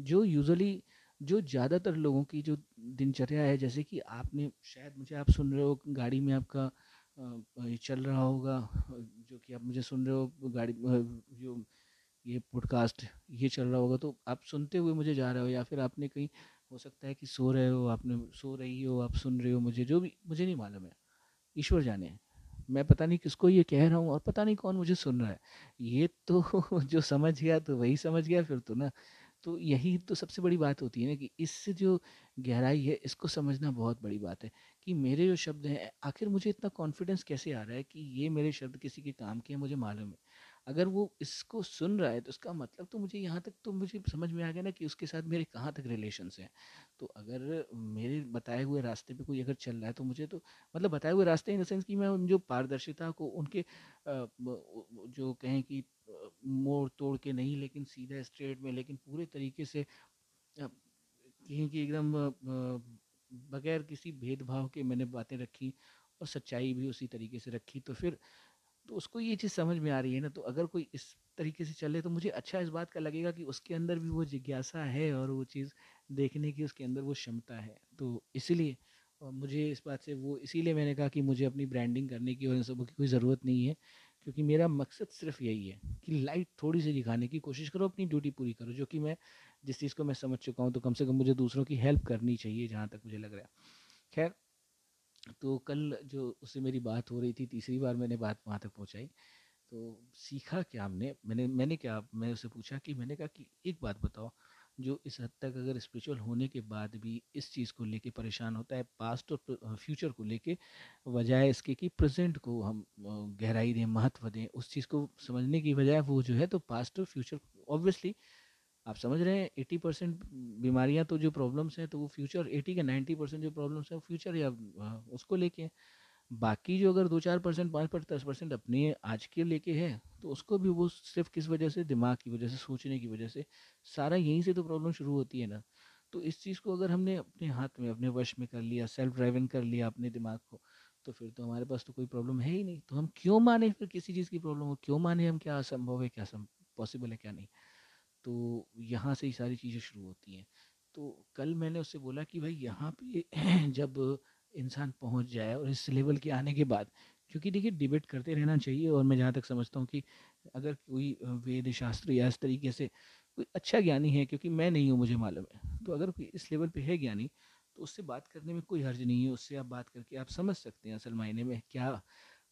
जो 0.02 0.22
यूजली 0.24 0.82
जो 1.20 1.40
ज़्यादातर 1.40 1.96
लोगों 1.96 2.22
की 2.24 2.40
जो 2.42 2.56
दिनचर्या 2.80 3.42
है, 3.42 3.56
जैसे 3.58 3.82
कि 3.82 3.98
आपने, 4.00 4.50
शायद 4.64 4.96
मुझे 4.98 5.14
आप 5.16 5.30
सुन 5.30 5.52
रहे 5.52 5.62
हो 5.62 5.80
गाड़ी 5.88 6.20
में 6.20 6.32
आपका 6.32 6.70
चल 7.82 8.04
रहा 8.04 8.22
होगा, 8.22 8.58
जो 9.30 9.38
कि 9.38 9.52
आप 9.54 9.62
मुझे 9.62 9.82
सुन 9.82 10.06
रहे 10.06 10.14
हो 10.14 10.32
गाड़ी 10.44 10.72
जो 10.72 11.62
ये 12.26 12.38
पॉडकास्ट 12.52 13.04
ये 13.32 13.48
चल 13.48 13.66
रहा 13.66 13.80
होगा 13.80 13.96
तो 13.96 14.16
आप 14.28 14.40
सुनते 14.46 14.78
हुए 14.78 14.92
मुझे 14.92 15.14
जा 15.14 15.30
रहे 15.32 15.42
हो 15.42 15.48
या 15.48 15.62
फिर 15.64 15.80
आपने 15.80 16.08
कहीं, 16.08 16.28
हो 16.72 16.78
सकता 16.78 17.06
है 17.08 17.14
कि 17.14 17.26
सो 17.26 17.52
रहे 17.52 17.68
हो, 17.68 17.86
आपने 17.86 18.16
सो 18.34 18.54
रही 18.56 18.82
हो, 18.82 19.00
आप 19.00 19.14
सुन 19.16 19.40
रहे 19.40 19.52
हो 19.52 19.60
मुझे, 19.60 19.84
जो 19.84 20.00
भी, 20.00 20.12
मुझे 20.28 20.44
नहीं 20.44 20.56
मालूम 20.56 20.84
है, 20.84 20.92
ईश्वर 21.56 21.82
जाने। 21.82 22.12
मैं 22.70 22.84
पता 22.86 23.06
नहीं 23.06 23.18
किसको 23.18 23.48
ये 23.48 23.62
कह 23.64 23.88
रहा 23.88 23.98
हूँ 23.98 24.10
और 24.10 24.20
पता 24.20 24.44
नहीं 24.44 24.56
कौन 24.56 24.76
मुझे 24.76 24.94
सुन 24.94 25.20
रहा 25.20 25.30
है। 25.30 25.38
ये 25.80 26.08
तो 26.28 26.42
जो 26.84 27.00
समझ 27.02 27.40
गया 27.42 27.58
तो 27.60 27.76
वही 27.76 27.96
समझ 27.96 28.26
गया, 28.28 28.42
फिर 28.44 28.58
तो 28.60 28.74
ना 28.74 28.90
तो 29.44 29.56
यही 29.58 29.96
तो 30.00 30.14
सबसे 30.14 30.42
बड़ी 30.42 30.56
बात 30.58 30.82
होती 30.82 31.02
है 31.02 31.08
ना 31.08 31.14
कि 31.16 31.30
इससे 31.38 31.72
जो 31.74 32.00
गहराई 32.38 32.82
है, 32.82 32.94
इसको 32.96 33.28
समझना 33.28 33.70
बहुत 33.72 34.02
बड़ी 34.02 34.18
बात 34.18 34.44
है 34.44 34.50
कि 34.86 34.94
मेरे 34.96 35.26
जो 35.26 35.36
शब्द 35.38 35.66
हैं, 35.66 35.90
आखिर 36.04 36.28
मुझे 36.28 36.50
इतना 36.50 36.68
कॉन्फिडेंस 36.72 37.22
कैसे 37.24 37.52
आ 37.52 37.62
रहा 37.62 37.76
है 37.76 37.82
कि 37.84 38.00
ये 38.20 38.28
मेरे 38.30 38.52
शब्द 38.52 38.76
किसी 38.78 39.02
के 39.02 39.12
काम 39.14 39.40
के 39.40 39.52
हैं, 39.52 39.60
मुझे 39.60 39.74
मालूम 39.76 40.10
है। 40.10 40.18
अगर 40.66 40.88
वो 40.88 41.12
इसको 41.20 41.62
सुन 41.62 41.98
रहा 42.00 42.10
है 42.10 42.20
तो 42.20 42.28
उसका 42.28 42.52
मतलब 42.52 42.86
तो 42.92 42.98
मुझे 42.98 43.18
यहाँ 43.18 43.40
तक 43.40 43.52
तो 43.64 43.72
मुझे 43.72 44.02
समझ 44.10 44.30
में 44.32 44.42
आ 44.44 44.50
गया 44.52 44.62
ना 44.62 44.70
कि 44.70 44.86
उसके 44.86 45.06
साथ 45.06 45.22
मेरे 45.26 45.44
कहाँ 45.46 45.72
तक 45.72 45.84
रिलेशंस 45.86 46.38
हैं। 46.40 46.48
तो 47.00 47.06
अगर 47.08 47.64
मेरे 47.74 48.20
बताए 48.30 48.62
हुए 48.62 48.80
रास्ते 48.82 49.14
पे 49.14 49.24
कोई 49.24 49.40
अगर 49.40 49.54
चल 49.56 49.76
रहा 49.76 49.86
है 49.86 49.92
तो 49.92 50.04
मुझे 50.04 50.26
तो 50.26 50.42
मतलब 50.74 50.90
बताए 50.90 51.12
हुए 51.12 51.24
रास्ते 51.24 51.52
इन 51.54 51.60
द 51.62 51.64
सेंस 51.64 51.84
कि 51.84 51.96
मैं 51.96 52.08
उन 52.08 52.26
जो 52.26 52.38
पारदर्शिता 52.40 53.10
को, 53.12 53.26
उनके 53.28 53.64
जो 54.08 55.32
कहें 55.34 55.62
कि 55.62 55.82
मोड़ 56.46 56.88
तोड़ 56.98 57.16
के 57.18 57.32
नहीं, 57.32 57.56
लेकिन 57.56 57.84
सीधा 57.86 58.22
स्ट्रेट 58.22 58.60
में, 58.60 58.72
लेकिन 58.72 58.96
पूरे 58.98 59.26
तरीके 59.28 59.64
से 59.64 59.86
कहीं 60.56 61.68
कि 61.68 61.82
एकदम 61.82 62.12
बगैर 63.50 63.82
किसी 63.82 64.12
भेदभाव 64.14 64.68
के 64.68 64.82
मैंने 64.82 65.04
बातें 65.08 65.36
रखी 65.38 65.72
और 66.20 66.26
सच्चाई 66.26 66.72
भी 66.74 66.88
उसी 66.88 67.06
तरीके 67.06 67.38
से 67.38 67.50
रखी 67.50 67.80
तो 67.80 67.94
फिर 67.94 68.18
तो 68.88 68.94
उसको 68.96 69.20
ये 69.20 69.36
चीज़ 69.36 69.52
समझ 69.52 69.78
में 69.78 69.90
आ 69.90 70.00
रही 70.00 70.14
है 70.14 70.20
ना 70.20 70.28
तो 70.30 70.40
अगर 70.42 70.66
कोई 70.66 70.88
इस 70.94 71.06
तरीके 71.38 71.64
से 71.64 71.74
चले 71.74 72.02
तो 72.02 72.10
मुझे 72.10 72.28
अच्छा 72.30 72.60
इस 72.60 72.68
बात 72.70 72.92
का 72.92 73.00
लगेगा 73.00 73.32
कि 73.32 73.44
उसके 73.44 73.74
अंदर 73.74 73.98
भी 73.98 74.08
वो 74.10 74.24
जिज्ञासा 74.26 74.84
है 74.86 75.12
और 75.14 75.30
वो 75.30 75.44
चीज़ 75.46 75.72
देखने 76.12 76.52
की 76.52 76.64
उसके 76.64 76.84
अंदर 76.84 77.02
वो 77.02 77.12
क्षमता 77.14 77.60
है। 77.60 77.76
तो 77.98 78.24
इसीलिए 78.34 78.76
मुझे 79.20 79.66
इस 79.70 79.82
बात 79.86 80.00
से 80.00 80.14
वो, 80.14 80.36
इसीलिए 80.38 80.74
मैंने 80.74 80.94
कहा 80.94 81.08
कि 81.08 81.22
मुझे 81.22 81.44
अपनी 81.44 81.66
ब्रांडिंग 81.66 82.08
करने 82.10 82.34
की 82.36 82.46
और 82.46 82.54
इन 82.56 82.62
सबों 82.62 82.84
की 82.86 82.94
कोई 82.94 83.06
ज़रूरत 83.08 83.44
नहीं 83.44 83.66
है। 83.66 83.76
क्योंकि 84.26 84.42
मेरा 84.42 84.66
मकसद 84.68 85.08
सिर्फ़ 85.10 85.42
यही 85.44 85.68
है 85.68 85.80
कि 86.04 86.12
लाइट 86.14 86.48
थोड़ी 86.62 86.80
सी 86.80 86.92
दिखाने 86.92 87.28
की 87.28 87.38
कोशिश 87.40 87.68
करो, 87.70 87.84
अपनी 87.84 88.06
ड्यूटी 88.06 88.30
पूरी 88.32 88.52
करो, 88.52 88.72
जो 88.72 88.86
कि 88.86 88.98
मैं, 88.98 89.16
जिस 89.64 89.78
चीज़ 89.80 89.94
को 89.94 90.04
मैं 90.04 90.14
समझ 90.14 90.38
चुका 90.40 90.62
हूँ 90.64 90.72
तो 90.72 90.80
कम 90.80 90.92
से 90.94 91.06
कम 91.06 91.14
मुझे 91.14 91.34
दूसरों 91.34 91.64
की 91.64 91.76
हेल्प 91.78 92.04
करनी 92.06 92.36
चाहिए 92.36 92.68
जहाँ 92.68 92.88
तक 92.88 93.00
मुझे 93.06 93.18
लग 93.18 93.32
रहा 93.34 93.42
है। 93.42 93.48
खैर 94.12 94.34
तो 95.42 95.58
कल 95.60 95.98
जो 96.06 96.28
उससे 96.42 96.60
मेरी 96.60 96.80
बात 96.82 97.10
हो 97.10 97.20
रही 97.20 97.32
थी, 97.34 97.46
तीसरी 97.46 97.78
बार 97.78 97.96
मैंने 97.96 98.16
बात 98.18 98.38
वहाँ 98.46 98.58
तक 98.60 98.70
पहुँचाई 98.70 99.06
तो 99.72 100.00
सीखा 100.16 100.62
क्या 100.64 100.84
हमने? 100.84 101.14
मैंने 101.26 101.46
मैंने 101.48 101.76
क्या 101.76 102.00
मैं 102.14 102.32
उससे 102.32 102.48
पूछा 102.48 102.78
कि, 102.78 102.94
मैंने 102.94 103.16
कहा 103.16 103.26
कि, 103.28 103.46
एक 103.66 103.78
बात 103.82 103.98
बताओ 104.00 104.30
जो 104.78 104.98
इस 105.06 105.20
हद 105.20 105.30
तक 105.42 105.56
अगर 105.56 105.78
स्पिरिचुअल 105.80 106.18
होने 106.18 106.48
के 106.48 106.60
बाद 106.62 106.94
भी 106.96 107.22
इस 107.34 107.52
चीज़ 107.52 107.72
को 107.72 107.84
लेके 107.84 108.10
परेशान 108.12 108.56
होता 108.56 108.76
है 108.76 108.82
पास्ट 108.98 109.32
और 109.32 109.76
फ्यूचर 109.76 110.12
को 110.12 110.24
लेके, 110.24 110.56
बजाय 111.06 111.48
इसके 111.50 111.74
कि 111.74 111.88
प्रेजेंट 111.90 112.38
को 112.38 112.60
हम 112.62 112.84
गहराई 113.40 113.72
दें, 113.74 113.84
महत्व 113.88 114.28
दें, 114.30 114.46
उस 114.48 114.70
चीज़ 114.70 114.86
को 114.86 115.08
समझने 115.20 115.60
की 115.60 115.74
बजाय 115.74 116.00
वो 116.02 116.22
जो 116.22 116.34
है 116.34 116.46
तो 116.48 116.58
पास्ट 116.60 116.98
और 117.00 117.04
फ्यूचर 117.06 117.38
ऑब्वियसली 117.68 118.14
आप 118.86 118.96
समझ 118.96 119.20
रहे 119.22 119.38
हैं 119.38 119.50
एटी 119.58 119.78
परसेंट 119.78 120.20
बीमारियाँ 120.62 121.04
तो 121.06 121.18
जो 121.18 121.30
प्रॉब्लम्स 121.30 121.78
हैं 121.78 121.86
तो 121.88 121.98
वो 121.98 122.06
फ्यूचर 122.08 122.48
एटी 122.50 122.74
के 122.74 122.82
नाइन्टी 122.82 123.14
परसेंट 123.14 123.42
जो 123.42 123.50
प्रॉब्लम्स 123.50 123.90
हैं 123.92 123.96
वो 123.96 124.00
फ्यूचर 124.06 124.36
या 124.36 124.50
उसको 125.12 125.36
लेके 125.36 125.68
बाकी 126.30 126.78
जो 126.78 126.92
अगर 126.92 127.08
दो 127.08 127.18
चार 127.20 127.38
परसेंट, 127.38 127.72
पाँच 127.72 127.88
पर, 127.90 128.00
दस 128.04 128.22
परसेंट 128.24 128.52
अपने 128.52 128.94
आज 129.06 129.26
के 129.26 129.44
लेके 129.44 129.72
है 129.74 130.00
तो 130.22 130.28
उसको 130.30 130.58
भी 130.58 130.68
वो 130.70 130.88
सिर्फ़ 130.88 131.30
किस 131.34 131.48
वजह 131.48 131.68
से? 131.68 131.84
दिमाग 131.84 132.16
की 132.22 132.30
वजह 132.30 132.48
से, 132.48 132.56
सोचने 132.56 132.98
की 132.98 133.06
वजह 133.06 133.28
से। 133.28 133.44
सारा 133.86 134.16
यहीं 134.16 134.42
से 134.42 134.54
तो 134.54 134.62
प्रॉब्लम 134.64 134.92
शुरू 134.92 135.12
होती 135.12 135.40
है 135.40 135.46
ना। 135.46 135.62
तो 136.12 136.22
इस 136.22 136.40
चीज़ 136.42 136.60
को 136.60 136.72
अगर 136.72 136.90
हमने 136.90 137.16
अपने 137.16 137.48
हाथ 137.48 137.68
में, 137.80 137.88
अपने 137.90 138.08
वश 138.10 138.34
में 138.38 138.46
कर 138.48 138.60
लिया 138.62 138.86
सेल्फ 138.88 139.14
ड्राइविंग 139.14 139.48
कर 139.48 139.62
लिया 139.64 139.86
अपने 139.86 140.10
दिमाग 140.10 140.38
को 140.50 140.60
तो 141.06 141.12
फिर 141.12 141.30
तो 141.30 141.44
हमारे 141.44 141.64
पास 141.64 141.84
तो 141.86 141.92
कोई 141.92 142.06
प्रॉब्लम 142.06 142.40
है 142.40 142.50
ही 142.50 142.62
नहीं। 142.64 142.80
तो 142.88 142.96
हम 142.96 143.08
क्यों 143.16 143.38
माने 143.40 143.70
फिर 143.70 143.88
किसी 143.88 144.14
चीज़ 144.14 144.30
की 144.30 144.38
प्रॉब्लम 144.38 144.64
हो 144.64 144.76
क्यों 144.84 144.98
माने 144.98 145.26
हम 145.28 145.38
क्या 145.38 145.58
असंभव 145.58 146.02
है, 146.02 146.08
क्या 146.08 146.24
पॉसिबल 146.78 147.10
है, 147.10 147.16
क्या 147.16 147.32
नहीं? 147.32 147.46
तो 148.24 148.68
यहाँ 148.78 149.14
से 149.14 149.26
ही 149.26 149.32
सारी 149.32 149.56
चीज़ें 149.56 149.80
शुरू 149.80 150.04
होती 150.04 150.36
हैं। 150.36 150.46
तो 150.94 151.24
कल 151.36 151.54
मैंने 151.54 151.78
उससे 151.80 151.98
बोला 151.98 152.24
कि 152.24 152.40
भाई, 152.40 152.54
यहाँ 152.54 152.92
पे 152.94 153.24
जब 153.72 154.18
इंसान 154.54 154.92
पहुँच 155.00 155.26
जाए 155.28 155.54
और 155.54 155.68
इस 155.70 155.88
लेवल 155.88 156.16
के 156.18 156.30
आने 156.32 156.52
के 156.54 156.64
बाद, 156.66 156.90
क्योंकि 157.30 157.50
देखिए 157.50 157.70
डिबेट 157.72 158.06
करते 158.06 158.34
रहना 158.34 158.56
चाहिए 158.58 158.88
और 158.90 159.04
मैं 159.04 159.16
जहाँ 159.18 159.32
तक 159.32 159.44
समझता 159.44 159.80
हूँ 159.80 159.86
कि 159.88 160.02
अगर 160.54 160.74
कोई 160.76 161.16
वेद 161.24 161.70
शास्त्र 161.72 162.12
या 162.12 162.26
इस 162.28 162.38
तरीके 162.38 162.72
से 162.72 162.88
कोई 163.38 163.46
अच्छा 163.54 163.80
ज्ञानी 163.80 164.10
है, 164.12 164.24
क्योंकि 164.26 164.48
मैं 164.50 164.70
नहीं 164.70 164.90
हूँ, 164.90 164.98
मुझे 164.98 165.16
मालूम 165.16 165.44
है 165.54 165.60
तो 165.86 165.92
अगर 165.92 166.10
कोई 166.10 166.30
इस 166.34 166.50
लेवल 166.52 166.68
पे 166.70 166.80
है 166.82 166.98
ज्ञानी 166.98 167.30
तो 167.76 167.82
उससे 167.82 168.02
बात 168.04 168.26
करने 168.28 168.52
में 168.54 168.62
कोई 168.62 168.82
हर्ज 168.82 169.02
नहीं 169.02 169.24
है, 169.24 169.30
उससे 169.30 169.56
आप 169.56 169.66
बात 169.66 169.88
करके 169.88 170.16
आप 170.16 170.28
समझ 170.30 170.56
सकते 170.56 170.88
हैं 170.88 170.96
असल 170.96 171.14
मायने 171.14 171.44
में 171.44 171.60
क्या 171.70 171.90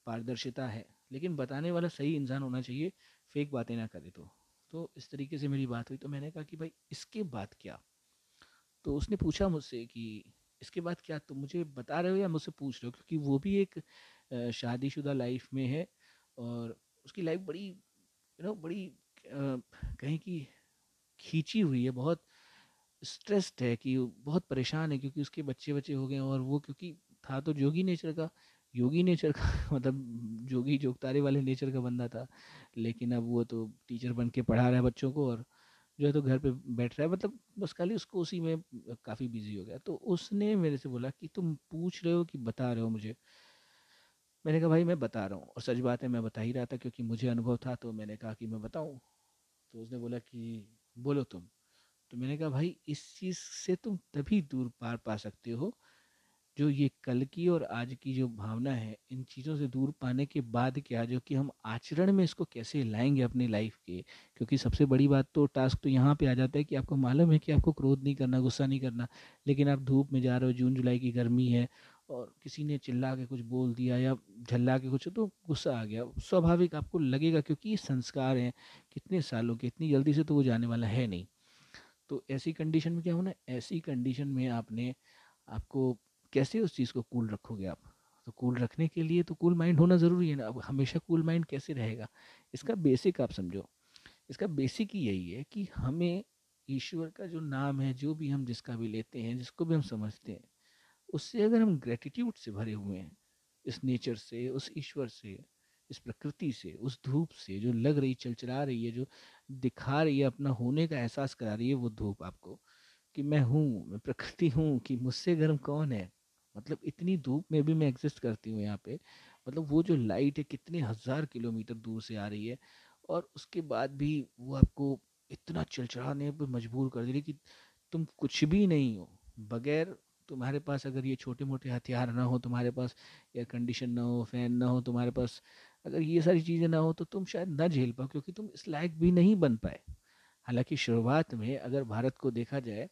पारदर्शिता 0.07 0.67
है, 0.69 0.85
लेकिन 1.13 1.37
बताने 1.37 1.71
वाला 1.71 1.89
सही 1.89 2.15
इंसान 2.17 2.43
होना 2.43 2.63
चाहिए, 2.63 2.93
फेक 3.35 3.51
बातें 3.53 3.77
ना 3.77 3.87
करे 3.87 4.11
तो। 4.11 4.29
तो 4.73 4.91
इस 4.97 5.11
तरीके 5.11 5.39
से 5.39 5.49
मेरी 5.49 5.67
बात 5.67 5.91
हुई 5.91 5.99
तो 5.99 6.09
मैंने 6.09 6.31
कहा 6.31 6.43
कि 6.45 6.57
भाई 6.57 6.73
इसके 6.93 7.23
बाद 7.27 7.55
क्या? 7.61 7.81
तो 8.85 8.95
उसने 8.97 9.17
पूछा 9.17 9.49
मुझसे 9.49 9.85
कि 9.87 10.25
इसके 10.63 10.81
बाद 10.81 11.01
क्या 11.05 11.19
तुम 11.21 11.39
मुझे 11.39 11.65
बता 11.65 12.01
रहे 12.01 12.13
हो 12.13 12.19
या 12.19 12.29
मुझसे 12.29 12.53
पूछ 12.53 12.83
रहे 12.85 12.89
हो? 12.89 12.93
क्योंकि 12.93 13.17
वो 13.27 13.39
भी 13.39 13.57
एक 13.57 13.81
शादीशुदा 14.55 15.13
लाइफ 15.15 15.49
में 15.55 15.67
है 15.67 15.87
और 16.39 16.77
उसकी 17.07 17.23
लाइफ 17.23 17.41
बड़ी, 17.43 17.69
यू 17.69 18.03
नो, 18.41 18.55
बड़ी 18.57 18.87
कहीं 19.27 20.19
की 20.19 20.47
खींची 21.21 21.61
हुई 21.61 21.85
है, 21.85 21.91
बहुत 21.93 22.23
स्ट्रेस्ड 23.03 23.63
है 23.63 23.77
कि 23.77 23.97
बहुत 24.21 24.47
परेशान 24.49 24.93
है 24.93 24.99
क्योंकि 24.99 25.21
उसके 25.21 25.43
बच्चे 25.43 25.73
बच्चे 25.75 25.93
हो 25.95 26.07
गए 26.09 26.19
और 26.21 26.41
वो 26.41 26.61
क्योंकि 26.61 26.93
था 27.25 27.41
तो 27.41 27.53
जोगी 27.55 27.83
नेचर 27.85 28.13
का, 28.13 28.29
योगी 28.75 29.03
नेचर 29.03 29.33
का 29.33 29.43
मतलब 29.75 30.01
जोगी 30.47 30.79
जोगतारे 30.79 31.21
वाले 31.21 31.41
नेचर 31.43 31.71
का 31.73 31.81
बंदा 31.81 32.09
था, 32.09 32.27
लेकिन 32.77 33.15
अब 33.15 33.25
वो 33.25 33.45
तो 33.45 33.67
टीचर 33.89 34.13
बन 34.13 34.31
के 34.31 34.43
पढ़ा 34.43 34.69
रहा 34.69 34.77
है 34.77 34.83
बच्चों 34.83 35.13
को 35.13 35.29
और 35.31 35.45
जो 35.99 36.07
है 36.07 36.13
तो 36.13 36.21
घर 36.23 36.39
पे 36.39 36.51
बैठ 36.77 36.99
रहा 36.99 37.07
है 37.07 37.13
मतलब 37.13 37.39
बस 37.59 37.73
खाली 37.73 37.95
उसको 37.95 38.21
उसी 38.21 38.41
में 38.41 38.57
काफ़ी 39.05 39.29
बिज़ी 39.29 39.55
हो 39.55 39.65
गया। 39.65 39.79
तो 39.81 39.95
उसने 40.09 40.55
मेरे 40.57 40.77
से 40.77 40.89
बोला 40.89 41.11
कि 41.13 41.29
तुम 41.29 41.55
पूछ 41.71 42.05
रहे 42.05 42.13
हो 42.15 42.25
कि 42.25 42.39
बता 42.41 42.73
रहे 42.73 42.83
हो 42.83 42.89
मुझे? 42.91 43.15
मैंने 44.45 44.61
कहा, 44.61 44.69
भाई 44.69 44.85
मैं 44.85 44.99
बता 44.99 45.27
रहा 45.27 45.39
हूँ 45.39 45.47
और 45.49 45.63
सच 45.63 45.79
बात 45.81 46.03
है, 46.03 46.09
मैं 46.09 46.23
बता 46.23 46.41
ही 46.41 46.53
रहा 46.53 46.67
था 46.67 46.77
क्योंकि 46.77 47.03
मुझे 47.03 47.29
अनुभव 47.29 47.57
था 47.57 47.75
तो 47.77 47.93
मैंने 47.93 48.17
कहा 48.17 48.35
कि 48.35 48.47
मैं 48.47 48.61
बताऊँ। 48.61 48.99
तो 49.75 49.81
उसने 49.81 49.99
बोला 49.99 50.19
कि, 50.21 50.69
बोलो 50.97 51.25
तुम। 51.25 51.49
तो 52.11 52.17
मैंने 52.17 52.39
कहा, 52.39 52.51
भाई 52.51 52.77
इस 52.89 53.05
चीज़ 53.17 53.39
से 53.39 53.77
तुम 53.79 53.99
तभी 54.15 54.41
दूर 54.45 54.69
पार 54.81 54.97
पा 54.99 55.17
सकते 55.19 55.53
हो 55.53 55.73
जो 56.59 56.71
ये 56.71 56.91
कल 57.05 57.25
की 57.25 57.49
और 57.49 57.63
आज 57.65 57.97
की 58.03 58.15
जो 58.15 58.29
भावना 58.29 58.71
है, 58.71 58.97
इन 59.11 59.23
चीज़ों 59.23 59.57
से 59.57 59.67
दूर 59.69 59.91
पाने 60.01 60.27
के 60.27 60.41
बाद 60.41 60.79
क्या, 60.87 61.05
जो 61.05 61.21
कि 61.21 61.35
हम 61.35 61.51
आचरण 61.65 62.13
में 62.13 62.25
इसको 62.25 62.45
कैसे 62.45 62.83
लाएँगे 62.85 63.23
अपनी 63.23 63.47
लाइफ 63.49 63.77
के? 63.87 64.01
क्योंकि 64.37 64.59
सबसे 64.59 64.87
बड़ी 64.87 65.09
बात 65.09 65.29
तो 65.35 65.47
टास्क 65.47 65.79
तो 65.83 65.89
यहाँ 65.89 66.15
पे 66.17 66.27
आ 66.27 66.35
जाता 66.35 66.59
है 66.59 66.65
कि 66.65 66.77
आपको 66.77 66.97
मालूम 66.97 67.33
है 67.33 67.39
कि 67.39 67.53
आपको 67.53 67.73
क्रोध 67.73 68.03
नहीं 68.05 68.15
करना, 68.15 68.41
गुस्सा 68.41 68.67
नहीं 68.67 68.81
करना, 68.81 69.09
लेकिन 69.47 69.69
आप 69.69 69.79
धूप 69.79 70.13
में 70.13 70.21
जा 70.23 70.37
रहे 70.39 70.51
हो, 70.51 70.53
जून, 70.53 70.75
जुलाई 70.75 70.99
की 70.99 71.13
गर्मी 71.13 71.47
है 71.49 71.69
और 72.11 72.35
किसी 72.43 72.65
ने 72.65 72.79
चिल्ला 72.79 73.15
के 73.17 73.27
कुछ 73.27 73.41
बोल 73.41 73.75
दिया 73.75 73.97
या 73.99 74.17
झल्ला 74.51 74.79
के 74.79 74.91
कुछ 74.91 75.09
तो 75.17 75.27
गुस्सा 75.47 75.81
आ 75.81 75.85
गया। 75.85 76.05
स्वाभाविक 76.19 76.75
आपको 76.75 76.99
लगेगा 76.99 77.41
क्योंकि 77.41 77.71
ये 77.71 77.77
संस्कार 77.77 78.37
हैं, 78.37 78.53
कितने 78.93 79.23
सालों 79.23 79.57
के, 79.57 79.67
इतनी 79.67 79.91
जल्दी 79.91 80.15
से 80.15 80.25
तो 80.25 80.35
वो 80.35 80.43
जाने 80.43 80.67
वाला 80.67 80.87
है 80.87 81.07
नहीं। 81.07 81.27
तो 82.11 82.25
ऐसी 82.31 82.53
कंडीशन 82.53 82.93
में 82.93 83.03
क्या 83.03 83.15
होना, 83.15 83.33
ऐसी 83.49 83.81
कंडीशन 83.81 84.29
में 84.29 84.49
आपने 84.49 84.95
आपको 85.49 85.99
कैसे 86.33 86.61
उस 86.61 86.77
चीज़ 86.77 86.93
को 86.93 87.03
कूल 87.03 87.31
रखोगे 87.31 87.67
आप? 87.67 87.79
तो 88.27 88.33
कूल 88.33 88.57
रखने 88.59 88.89
के 88.89 89.03
लिए 89.03 89.23
तो 89.23 89.35
कूल 89.35 89.55
माइंड 89.55 89.81
होना 89.81 89.97
ज़रूरी 89.97 90.31
है 90.31 90.37
ना। 90.37 90.47
अब 90.47 90.63
हमेशा 90.65 90.99
कूल 90.99 91.23
माइंड 91.23 91.45
कैसे 91.45 91.73
रहेगा? 91.73 92.09
इसका 92.55 92.75
बेसिक 92.75 93.21
आप 93.21 93.33
समझो। 93.33 93.71
इसका 94.31 94.47
बेसिक 94.47 94.91
ही 94.95 95.01
यही 95.01 95.31
है 95.31 95.45
कि 95.45 95.69
हमें 95.77 96.25
ईश्वर 96.71 97.11
का 97.11 97.27
जो 97.27 97.41
नाम 97.41 97.81
है, 97.81 97.95
जो 97.95 98.15
भी 98.15 98.29
हम 98.29 98.45
जिसका 98.45 98.77
भी 98.77 98.89
लेते 98.89 99.23
हैं, 99.23 99.39
जिसको 99.39 99.65
भी 99.65 99.75
हम 99.75 99.81
समझते 99.81 100.33
हैं, 100.33 100.45
उससे 101.15 101.43
अगर 101.43 101.63
हम 101.63 101.79
ग्रेटिट्यूड 101.79 102.35
से 102.35 102.51
भरे 102.51 102.73
हुए 102.73 102.99
हैं, 102.99 103.17
इस 103.67 103.85
नेचर 103.85 104.15
से, 104.15 104.49
उस 104.49 104.71
ईश्वर 104.79 105.09
से, 105.09 105.45
इस 105.91 105.99
प्रकृति 105.99 106.53
से, 106.53 106.73
उस 106.73 107.01
धूप 107.07 107.31
से, 107.31 107.61
जो 107.61 107.73
लग 107.73 107.99
रही 107.99 108.15
चलचला 108.15 108.65
रही 108.65 108.85
है, 108.85 108.93
जो 108.93 109.07
दिखा 109.51 110.03
रही 110.03 110.19
है, 110.19 110.25
अपना 110.25 110.51
होने 110.51 110.89
का 110.89 111.01
एहसास 111.01 111.35
करा 111.35 111.55
रही 111.55 111.69
है, 111.69 111.75
वो 111.75 111.91
धूप 111.91 112.23
आपको, 112.23 112.61
कि 113.15 113.23
मैं 113.23 113.41
हूँ, 113.41 113.87
मैं 113.89 113.99
प्रकृति 113.99 114.49
हूँ, 114.49 114.79
कि 114.79 114.97
मुझसे 114.97 115.37
गर्म 115.37 115.57
कौन 115.57 115.93
है? 115.93 116.18
मतलब 116.59 116.79
इतनी 116.85 117.17
धूप 117.19 117.45
में 117.53 117.63
भी 117.65 117.75
मैं 117.75 117.89
एग्जिस्ट 117.89 118.19
करती 118.19 118.51
हूँ 118.51 118.63
यहाँ 118.63 118.81
पे 118.85 118.99
मतलब 119.47 119.71
वो 119.71 119.83
जो 119.83 119.97
लाइट 119.97 120.39
है 120.39 120.45
कितने 120.45 120.81
हज़ार 120.81 121.27
किलोमीटर 121.27 121.75
दूर 121.77 122.03
से 122.03 122.17
आ 122.17 122.27
रही 122.29 122.47
है 122.47 122.59
और 123.09 123.29
उसके 123.37 123.61
बाद 123.73 123.91
भी 123.97 124.13
वो 124.41 124.55
आपको 124.57 124.99
इतना 125.31 125.63
चिलचिलाने 125.65 126.31
पर 126.33 126.47
मजबूर 126.49 126.89
कर 126.95 127.05
दे 127.05 127.13
रही 127.13 127.23
कि 127.23 127.35
तुम 127.93 128.07
कुछ 128.19 128.45
भी 128.45 128.67
नहीं 128.67 128.97
हो, 128.99 129.09
बगैर 129.41 129.97
तुम्हारे 130.29 130.59
पास 130.61 130.87
अगर 130.87 131.07
ये 131.07 131.15
छोटे 131.17 131.45
मोटे 131.45 131.71
हथियार 131.71 132.13
ना 132.13 132.23
हो, 132.23 132.39
तुम्हारे 132.39 132.71
पास 132.71 132.95
एयर 133.37 133.45
कंडीशन 133.47 133.91
ना 133.91 134.03
हो 134.03 134.23
फ़ैन 134.25 134.53
ना 134.53 134.67
हो, 134.67 134.81
तुम्हारे 134.81 135.11
पास 135.11 135.41
अगर 135.85 136.03
ये 136.03 136.23
सारी 136.23 136.41
चीज़ें 136.43 136.67
ना 136.69 136.79
हो 136.79 136.93
तो 136.93 137.05
तुम 137.07 137.25
शायद 137.25 137.49
ना 137.51 137.69
झेल 137.69 137.93
पाओ 137.93 138.07
क्योंकि 138.09 138.33
तुम 138.33 138.49
इस 138.55 138.69
लायक 138.69 138.99
भी 138.99 139.13
नहीं 139.13 139.35
बन 139.37 139.57
पाए। 139.57 139.81
हालाँकि 140.47 140.77
शुरुआत 140.79 141.35
में 141.35 141.57
अगर 141.59 141.85
भारत 141.87 142.19
को 142.19 142.31
देखा 142.33 142.61
जाए 142.61 142.89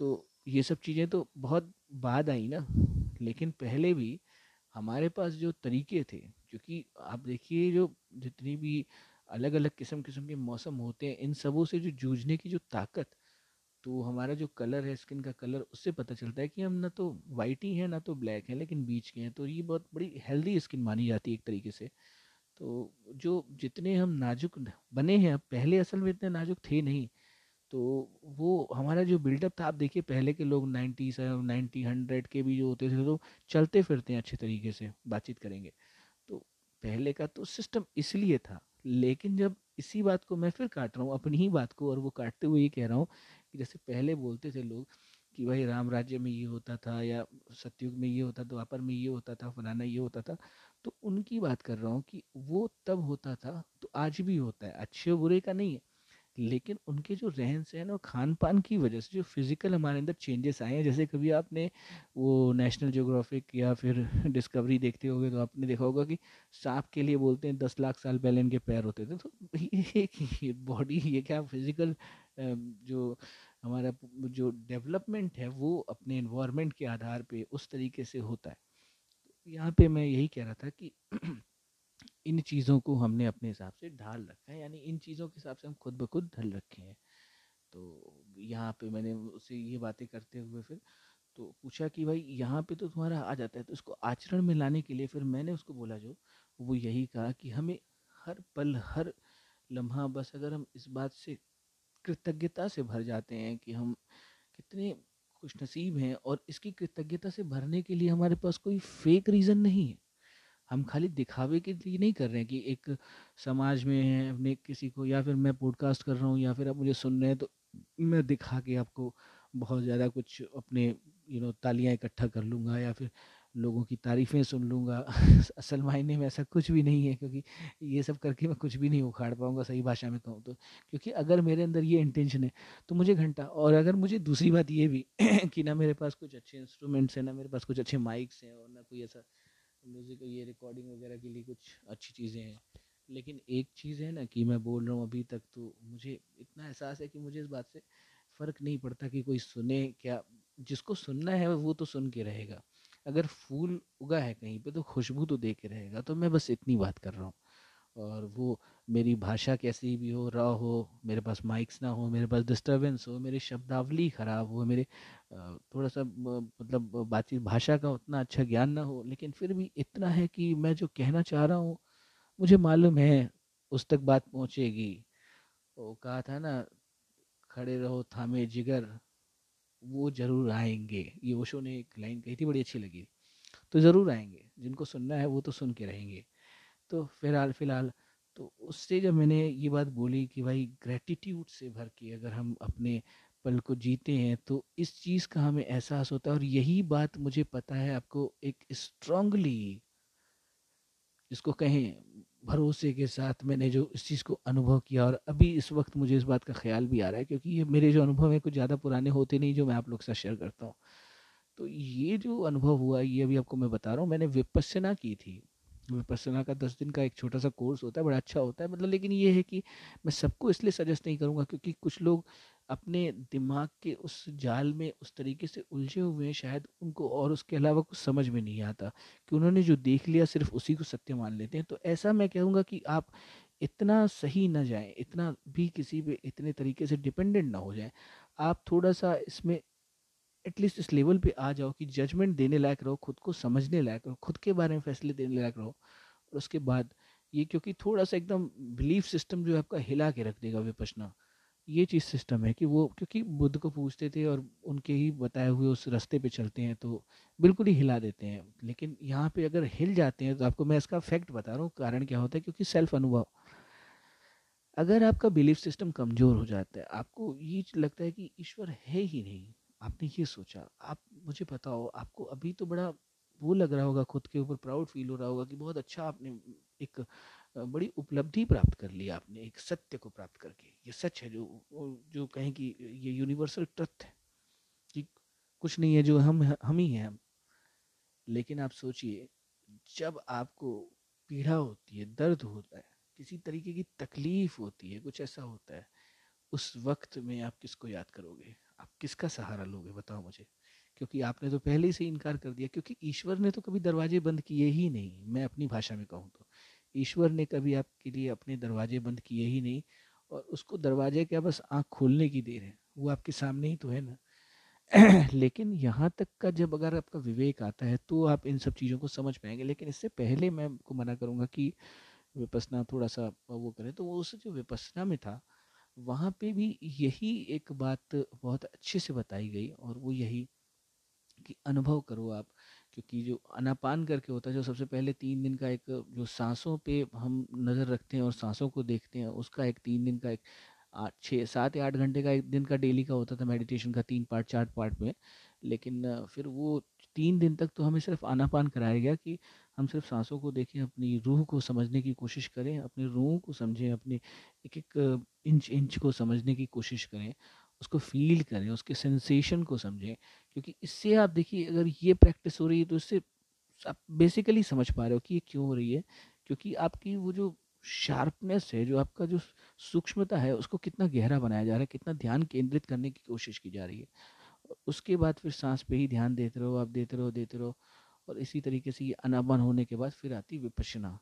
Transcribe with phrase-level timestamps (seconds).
[0.00, 2.66] तो ये सब चीज़ें तो बहुत बाद आई ना।
[3.20, 4.20] लेकिन पहले भी
[4.74, 8.86] हमारे पास जो तरीके थे, क्योंकि आप देखिए जो जितनी भी
[9.28, 12.58] अलग अलग किस्म किस्म के मौसम होते हैं, इन सबों से जो जूझने की जो
[12.72, 13.16] ताकत
[13.84, 16.88] तो हमारा जो कलर है, स्किन का कलर, उससे पता चलता है कि हम ना
[16.90, 19.86] तो वाइट ही हैं, ना तो ब्लैक हैं, लेकिन बीच के हैं। तो ये बहुत
[19.94, 21.90] बड़ी हेल्दी स्किन मानी जाती है एक तरीके से।
[22.60, 24.58] तो जो जितने हम नाजुक
[24.94, 27.08] बने हैं, पहले असल में इतने नाजुक थे नहीं
[27.72, 27.80] तो
[28.26, 32.56] वो हमारा जो बिल्डअप था, आप देखिए पहले के लोग नाइन्टी नाइन्टी हंड्रेड के भी
[32.58, 35.72] जो होते थे तो चलते फिरते हैं अच्छे तरीके से, बातचीत करेंगे।
[36.28, 36.38] तो
[36.82, 41.06] पहले का तो सिस्टम इसलिए था, लेकिन जब इसी बात को मैं फिर काट रहा
[41.06, 43.06] हूँ, अपनी ही बात को और वो काटते हुए ये कह रहा हूँ
[43.52, 44.86] कि जैसे पहले बोलते थे लोग
[45.38, 47.24] कि भाई राम राज्य में ये होता था या
[47.54, 50.36] सतयुग में ये होता द्वापर में ये होता था, फलाना ये होता था
[50.84, 54.66] तो उनकी बात कर रहा हूँ कि वो तब होता था तो आज भी होता
[54.66, 55.80] है, अच्छे बुरे का नहीं है।
[56.38, 60.12] लेकिन उनके जो रहन सहन और खान पान की वजह से जो फ़िज़िकल हमारे अंदर
[60.14, 61.70] चेंजेस आए हैं, जैसे कभी आपने
[62.16, 66.18] वो नेशनल जोग्राफिक या फिर डिस्कवरी देखते होगे तो आपने देखा होगा कि
[66.54, 70.52] सांप के लिए बोलते हैं दस लाख साल पहले इनके पैर होते थे। तो ये
[70.64, 71.94] बॉडी, ये क्या फ़िज़िकल
[72.38, 73.16] जो
[73.62, 73.92] हमारा
[74.30, 78.56] जो डेवलपमेंट है वो अपने इन्वायरमेंट के आधार पर उस तरीके से होता है।
[79.46, 80.92] तो यहाँ पे मैं यही कह रहा था कि
[82.26, 85.56] इन चीज़ों को हमने अपने हिसाब से ढाल रखा है, यानी इन चीज़ों के हिसाब
[85.56, 86.96] से हम खुद ब खुद ढल रखे हैं।
[87.72, 90.80] तो यहाँ पे मैंने उससे ये बातें करते हुए फिर
[91.38, 94.54] तो पूछा कि भाई यहाँ पे तो तुम्हारा आ जाता है तो इसको आचरण में
[94.54, 96.14] लाने के लिए फिर मैंने उसको बोला जो,
[96.58, 97.78] वो यही कहा कि हमें
[98.16, 99.12] हर पल, हर
[99.70, 101.36] लम्हा बस अगर हम इस बात से
[102.04, 103.94] कृतज्ञता से भर जाते हैं कि हम
[104.56, 104.94] कितने
[105.42, 109.88] खुशनसीब हैं और इसकी कृतज्ञता से भरने के लिए हमारे पास कोई फेक रीज़न नहीं
[109.88, 109.98] है।
[110.70, 112.96] हम खाली दिखावे के लिए नहीं कर रहे हैं कि एक
[113.38, 116.68] समाज में है, अपने किसी को या फिर मैं पॉडकास्ट कर रहा हूँ या फिर
[116.68, 117.50] आप मुझे सुन रहे हैं तो
[118.02, 119.14] मैं दिखा के आपको
[119.56, 120.86] बहुत ज़्यादा कुछ अपने
[121.28, 123.10] यू नो तालियाँ इकट्ठा कर लूँगा या फिर
[123.54, 124.96] लोगों की तारीफ़ें सुन लूँगा।
[125.58, 127.42] असल मायने में ऐसा कुछ भी नहीं है क्योंकि
[127.84, 131.10] ये सब करके मैं कुछ भी नहीं उखाड़ पाऊँगा, सही भाषा में कहूँ तो। क्योंकि
[131.12, 132.50] अगर मेरे अंदर ये इंटेंशन है
[132.88, 135.04] तो मुझे घंटा और अगर मुझे दूसरी बात ये भी
[135.54, 138.52] कि ना मेरे पास कुछ अच्छे इंस्ट्रूमेंट्स हैं, ना मेरे पास कुछ अच्छे माइक्स हैं
[138.52, 139.22] और ना कोई ऐसा
[139.86, 142.60] म्यूज़िक, ये रिकॉर्डिंग वगैरह के लिए कुछ अच्छी चीज़ें हैं।
[143.08, 146.66] लेकिन एक चीज़ है ना कि मैं बोल रहा हूँ अभी तक तो मुझे इतना
[146.66, 147.80] एहसास है कि मुझे इस बात से
[148.40, 150.22] फ़र्क नहीं पड़ता कि कोई सुने क्या।
[150.58, 152.62] जिसको सुनना है वो तो सुन के रहेगा।
[153.06, 156.50] अगर फूल उगा है कहीं पे तो खुशबू तो दे के रहेगा। तो मैं बस
[156.50, 157.32] इतनी बात कर रहा हूँ।
[157.96, 160.72] और वो मेरी भाषा कैसी भी हो रॉ हो,
[161.06, 164.86] मेरे पास माइक्स ना हो, मेरे पास डिस्टरबेंस हो, मेरी शब्दावली ख़राब हो, मेरे
[165.34, 170.08] थोड़ा सा मतलब बातचीत भाषा का उतना अच्छा ज्ञान ना हो, लेकिन फिर भी इतना
[170.10, 171.76] है कि मैं जो कहना चाह रहा हूँ,
[172.38, 173.30] मुझे मालूम है
[173.72, 174.92] उस तक बात पहुँचेगी।
[175.76, 176.64] वो कहा था ना,
[177.50, 178.88] खड़े रहो, थामे जिगर।
[179.82, 183.06] वो ज़रूर आएँगे। ये ओशो ने एक लाइन कही थी, बड़ी अच्छी लगी।
[183.74, 186.24] तो ज़रूर आएँगे। जिनको सुनना है, वो तो सुन के रहेंगे।
[186.90, 187.92] तो फ़िलहाल, फ़िलहाल
[188.36, 192.54] तो उससे जब मैंने ये बात बोली कि भाई ग्रेटिट्यूड से भर के अगर हम
[192.62, 193.02] अपने
[193.44, 197.18] पल को जीते हैं तो इस चीज़ का हमें एहसास होता है और यही बात
[197.18, 199.80] मुझे पता है आपको एक स्ट्रांगली
[201.30, 201.94] जिसको कहें,
[202.44, 206.16] भरोसे के साथ मैंने जो इस चीज़ को अनुभव किया और अभी इस वक्त मुझे
[206.16, 208.52] इस बात का ख्याल भी आ रहा है क्योंकि ये मेरे जो अनुभव हैं कुछ
[208.52, 210.74] ज़्यादा पुराने होते नहीं जो मैं आप लोग से शेयर करता हूँ।
[211.58, 215.14] तो ये जो अनुभव हुआ, ये अभी आपको मैं बता रहा हूँ, मैंने विपස්සना की
[215.16, 215.42] थी।
[215.90, 218.70] विपස්සना का दस दिन का एक छोटा सा कोर्स होता है, बड़ा अच्छा होता है।
[218.70, 219.62] मतलब लेकिन ये है कि
[220.06, 222.24] मैं सबको इसलिए सजेस्ट नहीं करूँगा क्योंकि कुछ लोग
[222.68, 227.32] अपने दिमाग के उस जाल में उस तरीके से उलझे हुए हैं, शायद उनको और
[227.32, 228.90] उसके अलावा कुछ समझ में नहीं आता
[229.28, 232.28] कि उन्होंने जो देख लिया सिर्फ़ उसी को सत्य मान लेते हैं। तो ऐसा मैं
[232.28, 233.06] कहूँगा कि आप
[233.62, 237.90] इतना सही ना जाएँ, इतना भी किसी पे इतने तरीके से डिपेंडेंट ना हो जाएँ।
[238.38, 239.60] आप थोड़ा सा इसमें
[240.46, 244.06] एटलीस्ट इस लेवल पे आ जाओ कि जजमेंट देने लायक रहो, खुद को समझने लायक
[244.06, 246.94] रहो, खुद के बारे में फैसले देने लायक रहो और उसके बाद
[247.32, 251.12] ये क्योंकि थोड़ा सा एकदम बिलीफ सिस्टम जो है आपका हिला के रख देगा विपचना
[251.68, 255.48] ये चीज़ सिस्टम है कि वो क्योंकि बुद्ध को पूछते थे और उनके ही बताए
[255.48, 257.02] हुए उस रास्ते पे चलते हैं तो
[257.40, 260.76] बिल्कुल ही हिला देते हैं। लेकिन यहाँ पे अगर हिल जाते हैं तो आपको मैं
[260.76, 263.26] इसका फैक्ट बता रहा हूँ, कारण क्या होता है क्योंकि सेल्फ अनुभव
[264.76, 269.00] अगर आपका बिलीफ सिस्टम कमज़ोर हो जाता है, आपको ये लगता है कि ईश्वर है
[269.00, 269.46] ही नहीं।
[269.80, 272.92] आपने ये सोचा, आप मुझे बताओ, आपको अभी तो बड़ा
[273.40, 276.04] वो लग रहा होगा, खुद के ऊपर प्राउड फील हो रहा होगा कि बहुत अच्छा
[276.04, 276.30] आपने
[276.80, 277.04] एक
[277.58, 281.64] बड़ी उपलब्धि प्राप्त कर ली आपने, एक सत्य को प्राप्त करके। ये सच है, जो
[282.10, 284.14] जो कहें कि ये यूनिवर्सल ट्रथ है।
[284.90, 285.06] कि
[285.62, 287.18] कुछ नहीं है, जो हम हम ही हैं।
[288.28, 289.28] लेकिन आप सोचिए,
[289.96, 290.72] जब आपको
[291.30, 292.84] पीड़ा होती है, दर्द होता है,
[293.18, 295.86] किसी तरीके की तकलीफ़ होती है, कुछ ऐसा होता है,
[296.52, 298.56] उस वक्त में आप किसको याद करोगे?
[298.78, 299.92] आप किसका सहारा लोगे?
[299.92, 300.46] बताओ मुझे।
[300.96, 304.40] क्योंकि आपने तो पहले से इनकार कर दिया, क्योंकि ईश्वर ने तो कभी दरवाजे बंद
[304.42, 306.46] किए ही नहीं। मैं अपनी भाषा में कहूँ तो
[306.94, 309.82] ईश्वर ने कभी आपके लिए अपने दरवाजे बंद किए ही नहीं,
[310.30, 312.74] और उसको दरवाजे क्या बस आँख खोलने की देर है?
[312.98, 314.16] वो आपके सामने ही तो है ना?
[315.34, 318.98] लेकिन यहाँ तक का जब अगर आपका विवेक आता है तो आप इन सब चीज़ों
[318.98, 321.72] को समझ पाएँगे। लेकिन इससे पहले मैं आपको मना करूँगा कि
[322.36, 325.40] विपसना थोड़ा सा वो करें तो वो उस जो विपसना में था
[325.96, 330.46] वहाँ पे भी यही एक बात बहुत अच्छे से बताई गई और वो यही
[331.46, 332.46] कि अनुभव करो आप,
[332.94, 336.76] क्योंकि जो अनापान करके होता है, जो सबसे पहले तीन दिन का एक जो सांसों
[336.80, 340.30] पे हम नज़र रखते हैं और सांसों को देखते हैं, उसका एक तीन दिन का
[340.30, 340.40] एक
[340.96, 343.92] आठ, छः, सात या आठ घंटे का एक दिन का डेली का होता था मेडिटेशन
[343.92, 345.12] का तीन पार्ट, चार पार्ट में।
[345.64, 346.80] लेकिन फिर वो
[347.16, 349.38] तीन दिन तक तो हमें सिर्फ़ आनापान कराया गया कि
[349.78, 353.52] हम सिर्फ़ सांसों को देखें, अपनी रूह को समझने की कोशिश करें, अपनी रूह को
[353.52, 354.20] समझें, अपने
[354.66, 357.32] एक एक इंच इंच को समझने की कोशिश करें,
[357.82, 362.68] उसको फील करें, उसके सेंसेशन को समझें। क्योंकि इससे आप देखिए, अगर ये प्रैक्टिस हो
[362.68, 363.20] रही है तो इससे
[363.82, 366.02] आप बेसिकली समझ पा रहे हो कि ये क्यों हो रही है।
[366.46, 369.38] क्योंकि आपकी वो जो शार्पनेस है, जो आपका जो
[369.82, 373.58] सूक्ष्मता है, उसको कितना गहरा बनाया जा रहा है, कितना ध्यान केंद्रित करने की कोशिश
[373.58, 374.06] की जा रही है।
[374.86, 377.76] उसके बाद फिर सांस पे ही ध्यान देते रहो, आप देते रहो देते रहो
[378.28, 381.18] और इसी तरीके से ये अनाबन होने के बाद फिर आती विपशना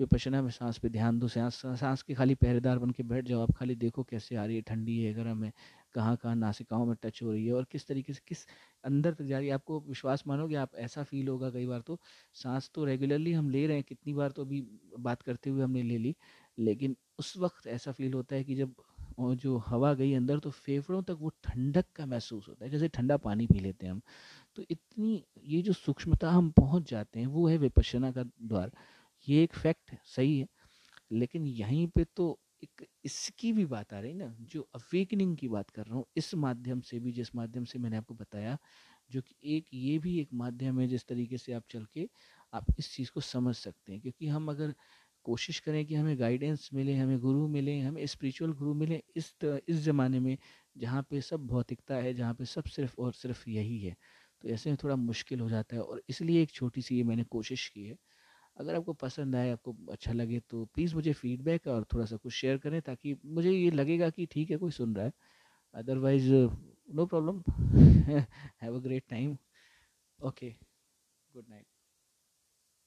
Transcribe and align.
विपशना 0.00 0.40
में 0.42 0.50
सांस 0.50 0.78
पे 0.78 0.88
ध्यान 0.88 1.18
दो, 1.18 1.28
सांस 1.28 1.54
सांस 1.80 2.02
के 2.02 2.14
खाली 2.14 2.34
पहरेदार 2.34 2.78
बन 2.78 2.90
के 2.90 3.02
बैठ 3.02 3.24
जाओ, 3.26 3.40
आप 3.42 3.50
खाली 3.56 3.74
देखो 3.76 4.02
कैसे 4.04 4.36
आ 4.36 4.44
रही 4.44 4.56
है, 4.56 4.62
ठंडी 4.62 4.98
है, 5.00 5.12
गर्म 5.14 5.42
है, 5.44 5.52
कहाँ 5.94 6.16
कहाँ 6.16 6.34
नासिकाओं 6.36 6.86
में 6.86 6.94
टच 7.02 7.22
हो 7.22 7.32
रही 7.32 7.46
है 7.46 7.52
और 7.54 7.64
किस 7.72 7.86
तरीके 7.86 8.12
से, 8.12 8.20
किस 8.28 8.46
अंदर 8.84 9.14
तक 9.14 9.24
जा 9.24 9.38
रही 9.38 9.48
है। 9.48 9.54
आपको 9.54 9.80
विश्वास 9.88 10.24
मानोगे 10.28 10.54
आप 10.56 10.74
ऐसा 10.76 11.02
फील 11.02 11.28
होगा 11.28 11.50
कई 11.50 11.66
बार 11.66 11.80
तो 11.86 11.98
सांस 12.34 12.70
तो 12.74 12.84
रेगुलरली 12.84 13.32
हम 13.32 13.50
ले 13.50 13.66
रहे 13.66 13.76
हैं, 13.76 13.84
कितनी 13.88 14.14
बार 14.14 14.30
तो 14.30 14.44
अभी 14.44 14.60
बात 15.00 15.22
करते 15.22 15.50
हुए 15.50 15.62
हमने 15.64 15.82
ले 15.82 15.98
ली, 15.98 16.14
लेकिन 16.58 16.96
उस 17.18 17.36
वक्त 17.38 17.66
ऐसा 17.68 17.92
फील 17.92 18.14
होता 18.14 18.36
है 18.36 18.44
कि 18.44 18.54
जब 18.56 18.74
जो 19.18 19.56
हवा 19.58 19.92
गई 19.94 20.12
अंदर 20.14 20.38
तो 20.38 20.50
फेफड़ों 20.50 21.02
तक 21.02 21.16
वो 21.20 21.30
ठंडक 21.44 21.86
का 21.96 22.06
महसूस 22.06 22.48
होता 22.48 22.64
है, 22.64 22.70
जैसे 22.70 22.88
ठंडा 22.88 23.16
पानी 23.18 23.46
पी 23.46 23.60
लेते 23.60 23.86
हैं 23.86 23.92
हम। 23.92 24.02
तो 24.56 24.64
इतनी, 24.70 25.24
ये 25.44 25.62
जो 25.62 25.72
सूक्ष्मता 25.72 26.30
हम 26.30 26.50
पहुँच 26.52 26.90
जाते 26.90 27.20
हैं, 27.20 27.26
वो 27.26 27.48
है 27.48 27.58
विपशना 27.58 28.12
का 28.12 28.24
द्वार। 28.42 28.72
ये 29.28 29.42
एक 29.44 29.54
फैक्ट 29.54 29.96
सही 30.06 30.38
है। 30.40 30.46
लेकिन 31.10 31.46
यहीं 31.46 31.86
पे 31.88 32.04
तो 32.16 32.40
एक 32.64 32.86
इसकी 33.04 33.52
भी 33.52 33.66
बात 33.66 33.94
आ 33.94 34.00
रही 34.00 34.14
ना, 34.14 34.36
जो 34.40 34.62
अवेकनिंग 34.76 35.36
की 35.38 35.48
बात 35.48 35.70
कर 35.70 35.86
रहा 35.86 35.96
हूँ, 35.96 36.06
इस 36.16 36.34
माध्यम 36.36 36.80
से 36.82 37.00
भी, 37.00 37.12
जिस 37.12 37.34
माध्यम 37.36 37.64
से 37.64 37.78
मैंने 37.78 37.96
आपको 37.96 38.14
बताया, 38.14 38.58
जो 39.10 39.22
कि 39.22 39.36
एक, 39.56 39.66
ये 39.74 39.98
भी 39.98 40.20
एक 40.20 40.28
माध्यम 40.34 40.80
है, 40.80 40.88
जिस 40.88 41.06
तरीके 41.06 41.38
से 41.38 41.52
आप 41.52 41.64
चल 41.70 41.86
के 41.94 42.08
आप 42.52 42.66
इस 42.78 42.94
चीज़ 42.96 43.10
को 43.12 43.20
समझ 43.22 43.56
सकते 43.56 43.92
हैं। 43.92 44.02
क्योंकि 44.02 44.28
हम 44.28 44.48
अगर 44.50 44.74
कोशिश 45.24 45.58
करें 45.60 45.84
कि 45.86 45.94
हमें 45.94 46.18
गाइडेंस 46.20 46.68
मिले, 46.74 46.94
हमें 46.96 47.18
गुरु 47.20 47.46
मिले, 47.48 47.78
हमें 47.80 48.04
स्पिरिचुअल 48.06 48.52
गुरु 48.52 48.74
मिले 48.74 49.02
इस 49.16 49.34
इस 49.44 49.76
ज़माने 49.76 50.20
में 50.20 50.36
जहाँ 50.76 51.02
पे 51.10 51.20
सब 51.20 51.46
भौतिकता 51.46 51.94
है, 51.96 52.14
जहाँ 52.14 52.34
पे 52.34 52.44
सब 52.46 52.64
सिर्फ़ 52.66 52.94
और 52.98 53.12
सिर्फ़ 53.12 53.48
यही 53.50 53.78
है। 53.80 53.96
तो 54.44 54.48
ऐसे 54.48 54.70
में 54.70 54.76
थोड़ा 54.84 54.96
मुश्किल 54.96 55.40
हो 55.40 55.48
जाता 55.50 55.76
है 55.76 55.82
और 55.82 56.02
इसलिए 56.08 56.42
एक 56.42 56.50
छोटी 56.52 56.82
सी 56.82 56.96
ये 56.96 57.02
मैंने 57.04 57.24
कोशिश 57.30 57.68
की 57.68 57.84
है। 57.86 57.96
अगर 58.56 58.74
आपको 58.76 58.92
पसंद 58.94 59.36
आए, 59.36 59.50
आपको 59.52 59.76
अच्छा 59.92 60.12
लगे 60.12 60.40
तो 60.50 60.64
प्लीज़ 60.74 60.94
मुझे 60.94 61.12
फीडबैक 61.14 61.66
और 61.68 61.84
थोड़ा 61.94 62.04
सा 62.06 62.16
कुछ 62.16 62.32
शेयर 62.34 62.58
करें 62.58 62.80
ताकि 62.82 63.16
मुझे 63.26 63.52
ये 63.52 63.70
लगेगा 63.72 64.10
कि 64.10 64.26
ठीक 64.26 64.50
है, 64.50 64.56
कोई 64.58 64.70
सुन 64.72 64.94
रहा 64.96 65.06
है। 65.06 65.12
Otherwise 65.74 66.30
no 66.32 67.06
problem 67.06 67.42
have 68.62 68.76
a 68.76 68.80
great 68.80 69.04
time 69.10 69.36
okay 70.18 70.50
good 71.34 71.46
night 71.50 71.66